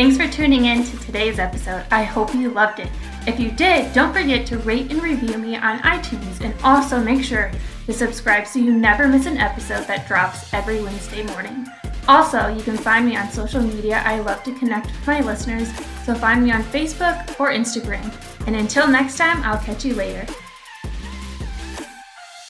Thanks 0.00 0.16
for 0.16 0.28
tuning 0.28 0.66
in 0.66 0.84
to 0.84 0.98
today's 1.00 1.40
episode. 1.40 1.84
I 1.90 2.04
hope 2.04 2.32
you 2.32 2.50
loved 2.50 2.78
it. 2.78 2.88
If 3.26 3.40
you 3.40 3.50
did, 3.50 3.92
don't 3.92 4.14
forget 4.14 4.46
to 4.46 4.58
rate 4.58 4.90
and 4.90 5.02
review 5.02 5.36
me 5.36 5.56
on 5.56 5.80
iTunes 5.80 6.40
and 6.42 6.54
also 6.62 7.02
make 7.02 7.24
sure 7.24 7.50
to 7.86 7.92
subscribe 7.92 8.46
so 8.46 8.60
you 8.60 8.72
never 8.72 9.08
miss 9.08 9.26
an 9.26 9.36
episode 9.36 9.86
that 9.88 10.06
drops 10.06 10.54
every 10.54 10.80
Wednesday 10.80 11.24
morning. 11.24 11.66
Also, 12.06 12.48
you 12.48 12.62
can 12.62 12.76
find 12.76 13.04
me 13.04 13.16
on 13.16 13.30
social 13.30 13.60
media. 13.60 14.00
I 14.06 14.20
love 14.20 14.44
to 14.44 14.54
connect 14.54 14.86
with 14.86 15.06
my 15.08 15.20
listeners, 15.20 15.68
so 16.04 16.14
find 16.14 16.44
me 16.44 16.52
on 16.52 16.62
Facebook 16.62 17.38
or 17.40 17.50
Instagram. 17.50 18.10
And 18.46 18.54
until 18.56 18.86
next 18.86 19.18
time, 19.18 19.42
I'll 19.42 19.58
catch 19.58 19.84
you 19.84 19.94
later. 19.94 20.24